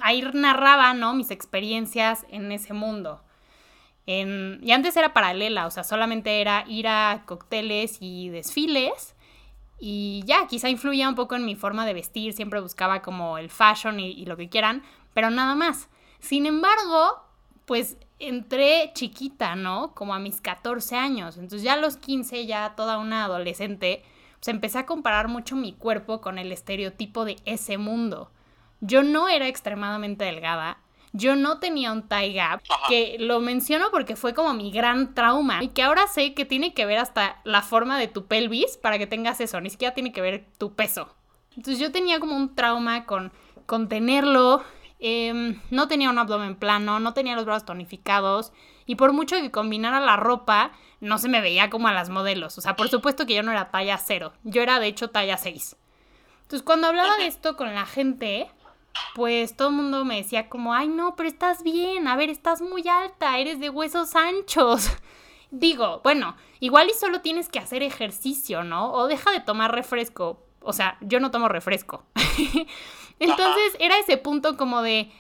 ahí 0.02 0.22
narraba, 0.34 0.94
¿no? 0.94 1.14
Mis 1.14 1.32
experiencias 1.32 2.26
en 2.30 2.52
ese 2.52 2.74
mundo 2.74 3.22
y 4.08 4.72
antes 4.72 4.96
era 4.96 5.14
paralela, 5.14 5.68
o 5.68 5.72
sea, 5.72 5.84
solamente 5.84 6.40
era 6.40 6.64
ir 6.68 6.88
a 6.88 7.24
cócteles 7.26 7.98
y 8.00 8.30
desfiles. 8.30 9.16
Y 9.80 10.24
ya, 10.26 10.48
quizá 10.48 10.70
influía 10.70 11.10
un 11.10 11.16
poco 11.16 11.36
en 11.36 11.46
mi 11.46 11.56
forma 11.56 11.86
de 11.86 11.94
vestir, 11.94 12.32
siempre 12.34 12.62
buscaba 12.62 13.02
como 13.02 13.38
el 13.38 13.50
fashion 13.50 14.00
y, 14.00 14.26
lo 14.26 14.38
que 14.38 14.48
quieran, 14.48 14.82
pero 15.14 15.30
nada 15.30 15.56
más. 15.56 15.90
Sin 16.20 16.46
embargo, 16.46 17.22
pues 17.66 17.98
entré 18.20 18.92
chiquita, 18.94 19.56
¿no? 19.56 19.94
Como 19.94 20.14
a 20.14 20.20
mis 20.20 20.42
14 20.42 20.96
años. 20.96 21.38
Entonces 21.38 21.64
ya 21.64 21.74
a 21.74 21.78
los 21.78 21.98
15, 21.98 22.46
ya 22.46 22.74
toda 22.76 22.98
una 22.98 23.26
adolescente, 23.26 24.04
pues 24.40 24.48
empecé 24.50 24.80
a 24.80 24.86
comparar 24.86 25.28
mucho 25.28 25.56
mi 25.56 25.74
cuerpo 25.74 26.22
con 26.22 26.38
el 26.38 26.52
estereotipo 26.52 27.26
de 27.26 27.38
ese 27.46 27.78
mundo. 27.78 28.32
yo 28.80 29.02
no 29.02 29.28
era 29.28 29.48
extremadamente 29.48 30.24
delgada, 30.26 30.78
yo 31.14 31.36
no 31.36 31.60
tenía 31.60 31.92
un 31.92 32.08
tie 32.08 32.34
gap, 32.34 32.62
que 32.88 33.18
lo 33.20 33.40
menciono 33.40 33.88
porque 33.92 34.16
fue 34.16 34.34
como 34.34 34.54
mi 34.54 34.72
gran 34.72 35.16
trauma 35.16 35.64
y 35.64 35.70
que 35.70 35.82
ahora 35.82 36.06
sé 36.08 36.34
que 36.34 36.46
tiene 36.46 36.74
que 36.76 36.86
ver 36.86 37.00
hasta 37.00 37.42
la 37.44 37.64
forma 37.64 37.98
de 37.98 38.08
tu 38.08 38.28
pelvis 38.28 38.78
para 38.78 39.00
que 39.00 39.08
tengas 39.08 39.42
eso, 39.42 39.60
ni 39.62 39.70
siquiera 39.70 39.96
tiene 39.96 40.12
que 40.12 40.22
ver 40.22 40.46
tu 40.58 40.76
peso. 40.76 41.10
Entonces 41.56 41.80
yo 41.80 41.92
tenía 41.92 42.20
como 42.20 42.36
un 42.36 42.54
trauma 42.54 43.06
con, 43.06 43.32
con 43.66 43.90
tenerlo, 43.90 44.64
em, 45.00 45.62
no 45.70 45.88
tenía 45.88 46.10
un 46.10 46.18
abdomen 46.18 46.56
plano, 46.56 47.00
no 47.00 47.14
tenía 47.14 47.36
los 47.36 47.46
brazos 47.46 47.66
tonificados 47.66 48.52
y 48.86 48.96
por 48.96 49.14
mucho 49.14 49.36
que 49.36 49.52
combinara 49.52 50.00
la 50.00 50.16
ropa, 50.16 50.72
no 51.02 51.18
se 51.18 51.30
me 51.30 51.42
veía 51.42 51.70
como 51.70 51.88
a 51.88 51.94
las 51.94 52.10
modelos. 52.10 52.58
O 52.58 52.62
sea, 52.62 52.76
por 52.76 52.90
supuesto 52.90 53.26
que 53.26 53.36
yo 53.36 53.44
no 53.44 53.52
era 53.52 53.70
talla 53.70 53.98
cero, 53.98 54.34
yo 54.44 54.62
era 54.62 54.80
de 54.80 54.88
hecho 54.88 55.10
talla 55.10 55.38
6. 55.38 55.76
Entonces 56.44 56.64
cuando 56.64 56.88
hablaba 56.88 57.18
de 57.18 57.28
esto 57.28 57.58
con 57.58 57.74
la 57.76 57.86
gente, 57.86 58.50
pues 59.16 59.56
todo 59.56 59.70
el 59.70 59.76
mundo 59.76 60.06
me 60.06 60.16
decía 60.16 60.50
como, 60.50 60.74
ay 60.74 60.88
no, 60.88 61.16
pero 61.16 61.28
estás 61.28 61.64
bien, 61.64 62.08
a 62.08 62.16
ver, 62.16 62.30
estás 62.30 62.62
muy 62.62 62.88
alta, 62.88 63.38
eres 63.38 63.60
de 63.60 63.70
huesos 63.70 64.16
anchos. 64.16 64.90
Digo, 65.52 66.02
bueno, 66.04 66.36
igual 66.60 66.90
y 66.90 66.94
solo 66.94 67.22
tienes 67.22 67.50
que 67.50 67.60
hacer 67.60 67.84
ejercicio, 67.84 68.64
¿no? 68.64 68.92
O 68.94 69.08
deja 69.08 69.32
de 69.32 69.40
tomar 69.40 69.74
refresco. 69.74 70.44
O 70.62 70.74
sea, 70.74 70.98
yo 71.02 71.20
no 71.20 71.32
tomo 71.32 71.48
refresco. 71.48 72.04
Entonces 73.20 73.76
era 73.80 73.98
ese 74.00 74.18
punto 74.18 74.58
como 74.58 74.82
de, 74.82 75.12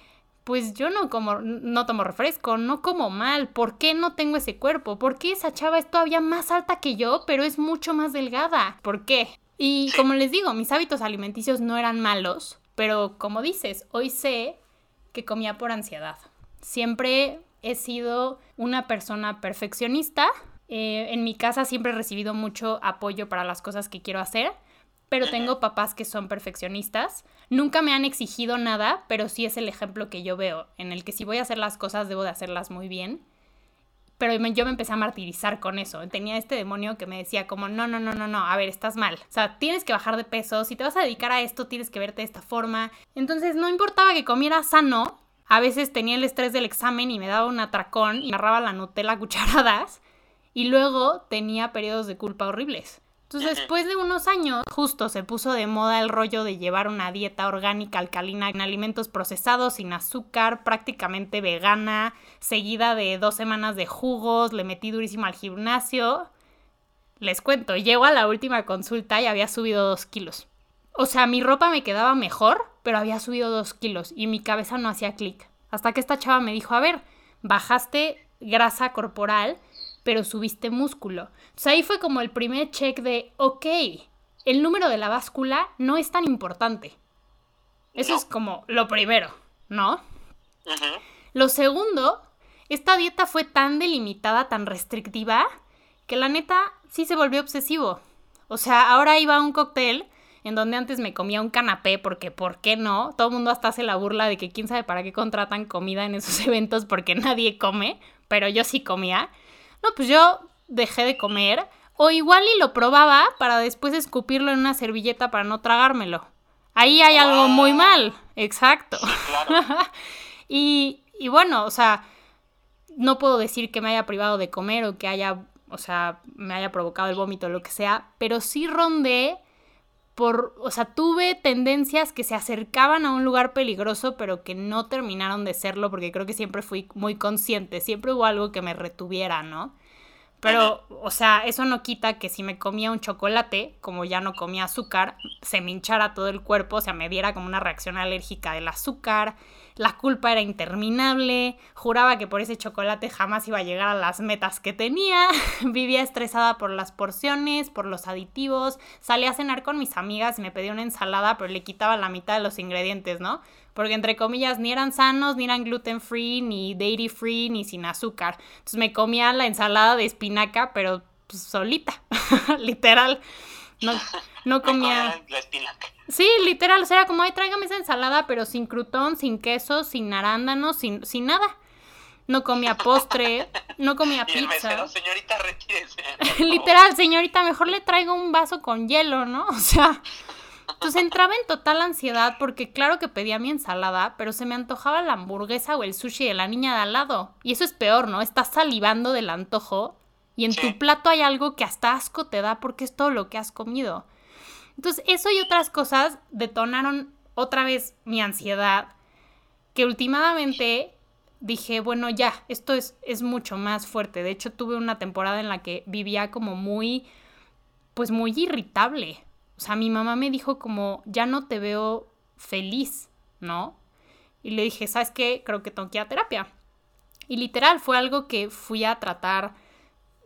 pues 0.44 0.74
yo 0.74 0.90
no 0.90 1.10
como, 1.10 1.40
no 1.40 1.86
tomo 1.86 2.04
refresco, 2.04 2.58
no 2.58 2.82
como 2.82 3.10
mal, 3.10 3.50
¿por 3.50 3.78
qué 3.78 3.94
no 3.94 4.14
tengo 4.14 4.38
ese 4.38 4.58
cuerpo? 4.58 4.98
¿Por 4.98 5.18
qué 5.18 5.32
esa 5.34 5.54
chava 5.54 5.80
es 5.80 5.90
todavía 5.90 6.22
más 6.22 6.52
alta 6.52 6.80
que 6.80 6.96
yo, 6.96 7.24
pero 7.28 7.44
es 7.44 7.60
mucho 7.60 7.94
más 7.94 8.14
delgada? 8.14 8.78
¿Por 8.82 9.06
qué? 9.06 9.28
Y 9.58 9.92
como 9.98 10.14
les 10.14 10.32
digo, 10.32 10.54
mis 10.54 10.72
hábitos 10.72 11.02
alimenticios 11.02 11.60
no 11.60 11.78
eran 11.78 12.00
malos, 12.00 12.60
pero 12.76 13.18
como 13.18 13.42
dices, 13.42 13.88
hoy 13.92 14.10
sé 14.10 14.56
que 15.12 15.26
comía 15.26 15.58
por 15.58 15.72
ansiedad. 15.72 16.18
Siempre 16.62 17.42
he 17.64 17.76
sido 17.76 18.40
una 18.56 18.88
persona 18.88 19.42
perfeccionista. 19.42 20.28
Eh, 20.68 21.08
en 21.10 21.24
mi 21.24 21.36
casa 21.36 21.66
siempre 21.66 21.92
he 21.92 21.96
recibido 21.96 22.34
mucho 22.34 22.80
apoyo 22.84 23.28
para 23.30 23.44
las 23.44 23.62
cosas 23.62 23.90
que 23.90 24.02
quiero 24.02 24.20
hacer, 24.20 24.52
pero 25.10 25.30
tengo 25.30 25.60
papás 25.60 25.96
que 25.96 26.06
son 26.06 26.28
perfeccionistas. 26.28 27.26
Nunca 27.50 27.82
me 27.82 27.94
han 27.94 28.06
exigido 28.06 28.58
nada, 28.58 29.06
pero 29.08 29.30
sí 29.30 29.46
es 29.46 29.58
el 29.58 29.70
ejemplo 29.70 30.10
que 30.10 30.24
yo 30.24 30.38
veo, 30.38 30.68
en 30.78 30.92
el 30.92 31.04
que 31.04 31.12
si 31.12 31.24
voy 31.24 31.38
a 31.38 31.44
hacer 31.44 31.58
las 31.58 31.78
cosas 31.78 32.10
debo 32.10 32.24
de 32.24 32.30
hacerlas 32.30 32.72
muy 32.72 32.88
bien 32.88 33.22
pero 34.18 34.34
yo 34.34 34.66
me 34.66 34.72
empecé 34.72 34.94
a 34.94 34.98
martirizar 34.98 35.60
con 35.60 35.78
eso. 35.78 36.08
Tenía 36.08 36.38
este 36.38 36.56
demonio 36.56 36.98
que 36.98 37.06
me 37.06 37.18
decía 37.18 37.46
como, 37.46 37.70
no, 37.70 37.88
no, 37.88 38.00
no, 38.00 38.14
no, 38.14 38.28
no, 38.28 38.40
a 38.40 38.58
ver, 38.58 38.68
estás 38.68 38.96
mal. 38.96 39.16
O 39.16 39.32
sea, 39.32 39.60
tienes 39.60 39.84
que 39.84 39.94
bajar 39.94 40.18
de 40.18 40.24
peso. 40.24 40.64
Si 40.66 40.76
te 40.76 40.84
vas 40.84 40.98
a 40.98 41.02
dedicar 41.02 41.32
a 41.32 41.42
esto, 41.42 41.68
tienes 41.68 41.90
que 41.90 42.00
verte 42.00 42.22
de 42.22 42.26
esta 42.26 42.42
forma. 42.42 42.92
Entonces, 43.14 43.56
no 43.56 43.70
importaba 43.70 44.14
que 44.14 44.26
comiera 44.26 44.64
sano. 44.64 45.20
A 45.46 45.60
veces 45.60 45.94
tenía 45.94 46.16
el 46.16 46.24
estrés 46.24 46.52
del 46.52 46.66
examen 46.66 47.12
y 47.12 47.20
me 47.20 47.28
daba 47.28 47.46
un 47.46 47.60
atracón 47.60 48.24
y 48.24 48.30
agarraba 48.30 48.60
la 48.60 48.74
Nutella 48.74 49.14
a 49.14 49.20
cucharadas. 49.20 50.02
Y 50.54 50.66
luego 50.66 51.22
tenía 51.30 51.72
periodos 51.72 52.08
de 52.08 52.18
culpa 52.18 52.48
horribles. 52.48 53.02
Entonces, 53.28 53.58
después 53.58 53.86
de 53.86 53.98
unos 53.98 54.26
años, 54.30 54.64
justo 54.72 55.10
se 55.10 55.22
puso 55.22 55.52
de 55.52 55.68
moda 55.68 56.00
el 56.00 56.08
rollo 56.08 56.46
de 56.46 56.58
llevar 56.58 56.88
una 56.88 57.12
dieta 57.12 57.50
orgánica 57.50 58.00
alcalina 58.00 58.50
en 58.50 58.62
alimentos 58.62 59.10
procesados, 59.10 59.74
sin 59.74 59.92
azúcar, 59.92 60.64
prácticamente 60.64 61.42
vegana, 61.42 62.14
seguida 62.40 62.96
de 62.96 63.18
dos 63.18 63.36
semanas 63.36 63.76
de 63.76 63.86
jugos, 63.86 64.54
le 64.54 64.64
metí 64.64 64.92
durísimo 64.92 65.26
al 65.26 65.36
gimnasio. 65.36 66.30
Les 67.20 67.42
cuento, 67.42 67.76
llego 67.76 68.06
a 68.06 68.12
la 68.12 68.30
última 68.30 68.66
consulta 68.66 69.20
y 69.20 69.26
había 69.26 69.50
subido 69.50 69.90
dos 69.90 70.06
kilos. 70.06 70.48
O 70.94 71.06
sea, 71.06 71.28
mi 71.28 71.44
ropa 71.44 71.70
me 71.70 71.84
quedaba 71.84 72.16
mejor, 72.16 72.66
pero 72.82 72.98
había 72.98 73.20
subido 73.20 73.52
dos 73.52 73.74
kilos 73.74 74.14
y 74.16 74.28
mi 74.28 74.40
cabeza 74.40 74.78
no 74.78 74.88
hacía 74.88 75.16
clic. 75.16 75.50
Hasta 75.70 75.92
que 75.92 76.00
esta 76.00 76.18
chava 76.18 76.40
me 76.40 76.54
dijo, 76.54 76.76
a 76.76 76.80
ver, 76.80 77.02
bajaste 77.42 78.26
grasa 78.40 78.94
corporal, 78.94 79.58
pero 80.08 80.24
subiste 80.24 80.70
músculo. 80.70 81.28
Entonces 81.50 81.68
ahí 81.68 81.84
fue 81.84 82.00
como 82.00 82.22
el 82.22 82.30
primer 82.30 82.72
check 82.72 83.02
de, 83.02 83.34
ok, 83.36 83.66
el 84.46 84.64
número 84.64 84.88
de 84.88 84.98
la 84.98 85.10
báscula 85.10 85.68
no 85.78 85.98
es 85.98 86.12
tan 86.12 86.24
importante. 86.24 86.96
Eso 87.94 88.16
es 88.16 88.24
como 88.24 88.64
lo 88.70 88.88
primero, 88.88 89.30
¿no? 89.68 90.00
Lo 91.34 91.50
segundo, 91.50 92.22
esta 92.70 92.96
dieta 92.96 93.26
fue 93.26 93.44
tan 93.44 93.80
delimitada, 93.80 94.48
tan 94.48 94.66
restrictiva, 94.66 95.46
que 96.06 96.16
la 96.16 96.30
neta 96.30 96.72
sí 96.90 97.04
se 97.04 97.18
volvió 97.18 97.42
obsesivo. 97.42 98.00
O 98.48 98.56
sea, 98.56 98.92
ahora 98.92 99.20
iba 99.20 99.36
a 99.36 99.42
un 99.42 99.52
cóctel 99.52 100.06
en 100.46 100.56
donde 100.56 100.78
antes 100.78 101.02
me 101.02 101.14
comía 101.14 101.42
un 101.42 101.50
canapé, 101.50 102.00
porque 102.00 102.32
¿por 102.32 102.62
qué 102.62 102.78
no? 102.78 103.14
Todo 103.18 103.28
el 103.28 103.34
mundo 103.34 103.52
hasta 103.52 103.68
hace 103.68 103.84
la 103.84 103.98
burla 103.98 104.30
de 104.30 104.38
que 104.38 104.52
quién 104.52 104.70
sabe 104.70 104.86
para 104.86 105.04
qué 105.04 105.12
contratan 105.12 105.66
comida 105.66 106.06
en 106.06 106.16
esos 106.16 106.40
eventos 106.48 106.86
porque 106.86 107.14
nadie 107.14 107.58
come, 107.58 108.00
pero 108.30 108.48
yo 108.48 108.64
sí 108.64 108.80
comía. 108.86 109.32
No, 109.88 109.96
pues 109.96 110.08
yo 110.08 110.40
dejé 110.68 111.06
de 111.06 111.18
comer. 111.18 111.68
O 111.94 112.12
igual 112.12 112.44
y 112.56 112.60
lo 112.60 112.74
probaba 112.74 113.26
para 113.40 113.58
después 113.58 113.94
escupirlo 113.94 114.52
en 114.52 114.60
una 114.60 114.74
servilleta 114.74 115.32
para 115.32 115.44
no 115.44 115.62
tragármelo. 115.62 116.26
Ahí 116.76 117.02
hay 117.02 117.18
algo 117.18 117.48
muy 117.48 117.74
mal. 117.74 118.14
Exacto. 118.36 119.00
y, 120.48 121.04
y 121.20 121.28
bueno, 121.30 121.66
o 121.66 121.72
sea, 121.72 122.06
no 122.96 123.18
puedo 123.18 123.40
decir 123.40 123.72
que 123.72 123.82
me 123.82 123.90
haya 123.90 124.06
privado 124.06 124.38
de 124.38 124.52
comer 124.52 124.86
o 124.86 124.98
que 125.00 125.08
haya, 125.08 125.46
o 125.70 125.80
sea, 125.80 126.20
me 126.36 126.54
haya 126.54 126.72
provocado 126.72 127.10
el 127.10 127.16
vómito 127.16 127.48
o 127.48 127.50
lo 127.50 127.64
que 127.64 127.72
sea, 127.72 128.10
pero 128.20 128.42
sí 128.42 128.68
rondé 128.68 129.40
por, 130.18 130.56
o 130.58 130.72
sea, 130.72 130.86
tuve 130.86 131.36
tendencias 131.36 132.12
que 132.12 132.24
se 132.24 132.34
acercaban 132.34 133.06
a 133.06 133.12
un 133.12 133.24
lugar 133.24 133.54
peligroso, 133.54 134.18
pero 134.18 134.44
que 134.44 134.56
no 134.56 134.88
terminaron 134.88 135.46
de 135.46 135.54
serlo, 135.54 135.92
porque 135.92 136.12
creo 136.12 136.26
que 136.26 136.34
siempre 136.34 136.64
fui 136.64 136.90
muy 136.96 137.18
consciente, 137.18 137.82
siempre 137.82 138.14
hubo 138.14 138.26
algo 138.26 138.52
que 138.52 138.64
me 138.64 138.74
retuviera, 138.74 139.44
¿no? 139.44 139.76
Pero, 140.40 140.84
o 140.90 141.12
sea, 141.12 141.44
eso 141.46 141.66
no 141.66 141.84
quita 141.84 142.18
que 142.18 142.30
si 142.30 142.42
me 142.42 142.58
comía 142.58 142.92
un 142.92 143.00
chocolate, 143.00 143.76
como 143.80 144.06
ya 144.06 144.20
no 144.20 144.34
comía 144.34 144.64
azúcar, 144.64 145.18
se 145.44 145.62
me 145.62 145.70
hinchara 145.70 146.16
todo 146.16 146.30
el 146.30 146.42
cuerpo, 146.42 146.78
o 146.78 146.82
sea, 146.82 146.94
me 146.94 147.10
diera 147.10 147.36
como 147.36 147.46
una 147.46 147.60
reacción 147.60 147.96
alérgica 147.96 148.54
del 148.54 148.68
azúcar, 148.68 149.36
la 149.78 149.96
culpa 149.98 150.32
era 150.32 150.42
interminable, 150.42 151.58
juraba 151.74 152.18
que 152.18 152.28
por 152.28 152.42
ese 152.42 152.58
chocolate 152.58 153.10
jamás 153.10 153.48
iba 153.48 153.60
a 153.60 153.64
llegar 153.64 153.90
a 153.90 153.96
las 153.96 154.20
metas 154.20 154.60
que 154.60 154.74
tenía, 154.74 155.28
vivía 155.62 156.02
estresada 156.02 156.58
por 156.58 156.72
las 156.72 156.92
porciones, 156.92 157.70
por 157.70 157.86
los 157.86 158.08
aditivos, 158.08 158.80
salía 159.00 159.30
a 159.30 159.34
cenar 159.34 159.64
con 159.64 159.78
mis 159.78 159.96
amigas 159.98 160.40
y 160.40 160.42
me 160.42 160.52
pedía 160.52 160.72
una 160.72 160.82
ensalada, 160.82 161.38
pero 161.38 161.52
le 161.52 161.64
quitaba 161.64 161.98
la 161.98 162.10
mitad 162.10 162.36
de 162.36 162.44
los 162.44 162.60
ingredientes, 162.60 163.20
¿no? 163.20 163.42
Porque 163.74 163.94
entre 163.94 164.16
comillas 164.16 164.58
ni 164.58 164.72
eran 164.72 164.92
sanos, 164.92 165.36
ni 165.36 165.46
eran 165.46 165.64
gluten 165.64 166.02
free, 166.02 166.42
ni 166.42 166.74
dairy 166.74 167.10
free, 167.10 167.50
ni 167.50 167.64
sin 167.64 167.86
azúcar. 167.86 168.38
Entonces 168.58 168.80
me 168.80 168.92
comía 168.92 169.32
la 169.34 169.46
ensalada 169.46 169.96
de 169.96 170.06
espinaca, 170.06 170.74
pero 170.74 171.04
pues, 171.28 171.44
solita, 171.44 172.02
literal. 172.60 173.22
No, 173.82 173.94
no 174.46 174.62
comía. 174.62 175.22
La 175.28 175.40
espinaca. 175.40 175.88
Sí, 176.08 176.28
literal, 176.46 176.82
o 176.84 176.86
sea, 176.86 177.06
como, 177.06 177.24
ay, 177.24 177.32
tráigame 177.34 177.66
esa 177.66 177.76
ensalada, 177.76 178.28
pero 178.28 178.46
sin 178.46 178.66
crutón, 178.66 179.18
sin 179.18 179.40
queso, 179.40 179.84
sin 179.84 180.14
arándanos, 180.14 180.78
sin, 180.78 181.06
sin 181.06 181.26
nada. 181.26 181.58
No 182.28 182.44
comía 182.44 182.76
postre, 182.76 183.50
no 183.78 183.96
comía 183.96 184.26
pizza. 184.26 184.88
señorita, 184.88 185.38
retírese. 185.40 186.04
literal, 186.44 186.96
señorita, 186.96 187.44
mejor 187.44 187.68
le 187.68 187.82
traigo 187.82 188.14
un 188.14 188.32
vaso 188.32 188.62
con 188.62 188.88
hielo, 188.88 189.26
¿no? 189.26 189.46
O 189.50 189.54
sea, 189.60 190.02
entonces 190.70 191.02
entraba 191.02 191.34
en 191.34 191.48
total 191.48 191.82
ansiedad 191.82 192.36
porque 192.40 192.72
claro 192.72 193.00
que 193.00 193.08
pedía 193.08 193.40
mi 193.40 193.50
ensalada, 193.50 194.16
pero 194.18 194.34
se 194.34 194.46
me 194.46 194.56
antojaba 194.56 195.02
la 195.02 195.14
hamburguesa 195.14 195.78
o 195.78 195.84
el 195.84 195.94
sushi 195.94 196.26
de 196.26 196.34
la 196.34 196.48
niña 196.48 196.76
de 196.76 196.82
al 196.82 196.94
lado. 196.94 197.34
Y 197.44 197.54
eso 197.54 197.64
es 197.64 197.74
peor, 197.74 198.08
¿no? 198.08 198.22
Estás 198.22 198.52
salivando 198.52 199.14
del 199.14 199.30
antojo 199.30 199.98
y 200.38 200.46
en 200.46 200.56
tu 200.56 200.78
plato 200.78 201.10
hay 201.10 201.22
algo 201.22 201.56
que 201.56 201.64
hasta 201.64 201.94
asco 201.94 202.28
te 202.28 202.42
da 202.42 202.60
porque 202.60 202.86
es 202.86 202.96
todo 202.96 203.10
lo 203.10 203.28
que 203.28 203.40
has 203.40 203.52
comido. 203.52 204.06
Entonces, 204.78 205.04
eso 205.08 205.32
y 205.32 205.40
otras 205.40 205.72
cosas 205.72 206.20
detonaron 206.30 207.12
otra 207.34 207.64
vez 207.64 207.96
mi 208.06 208.22
ansiedad, 208.22 208.90
que 209.74 209.86
últimamente 209.86 210.94
dije, 211.40 211.80
bueno, 211.80 212.12
ya, 212.12 212.46
esto 212.50 212.74
es, 212.74 212.96
es 213.02 213.24
mucho 213.24 213.58
más 213.58 213.88
fuerte. 213.88 214.22
De 214.22 214.30
hecho, 214.30 214.52
tuve 214.52 214.78
una 214.78 215.00
temporada 215.00 215.40
en 215.40 215.50
la 215.50 215.64
que 215.64 215.84
vivía 215.88 216.30
como 216.30 216.56
muy, 216.56 217.08
pues 217.96 218.12
muy 218.12 218.32
irritable. 218.36 219.24
O 219.58 219.62
sea, 219.62 219.76
mi 219.76 219.90
mamá 219.90 220.16
me 220.16 220.30
dijo 220.30 220.60
como, 220.60 221.02
ya 221.06 221.26
no 221.26 221.48
te 221.48 221.58
veo 221.58 222.14
feliz, 222.36 223.10
¿no? 223.40 223.76
Y 224.44 224.52
le 224.52 224.62
dije, 224.62 224.86
¿sabes 224.86 225.10
qué? 225.10 225.42
Creo 225.44 225.64
que 225.64 225.72
tengo 225.72 225.90
que 225.90 225.98
ir 225.98 226.04
a 226.04 226.08
terapia. 226.08 226.48
Y 227.28 227.38
literal, 227.38 227.80
fue 227.80 227.98
algo 227.98 228.28
que 228.28 228.52
fui 228.52 228.84
a 228.84 229.00
tratar 229.00 229.56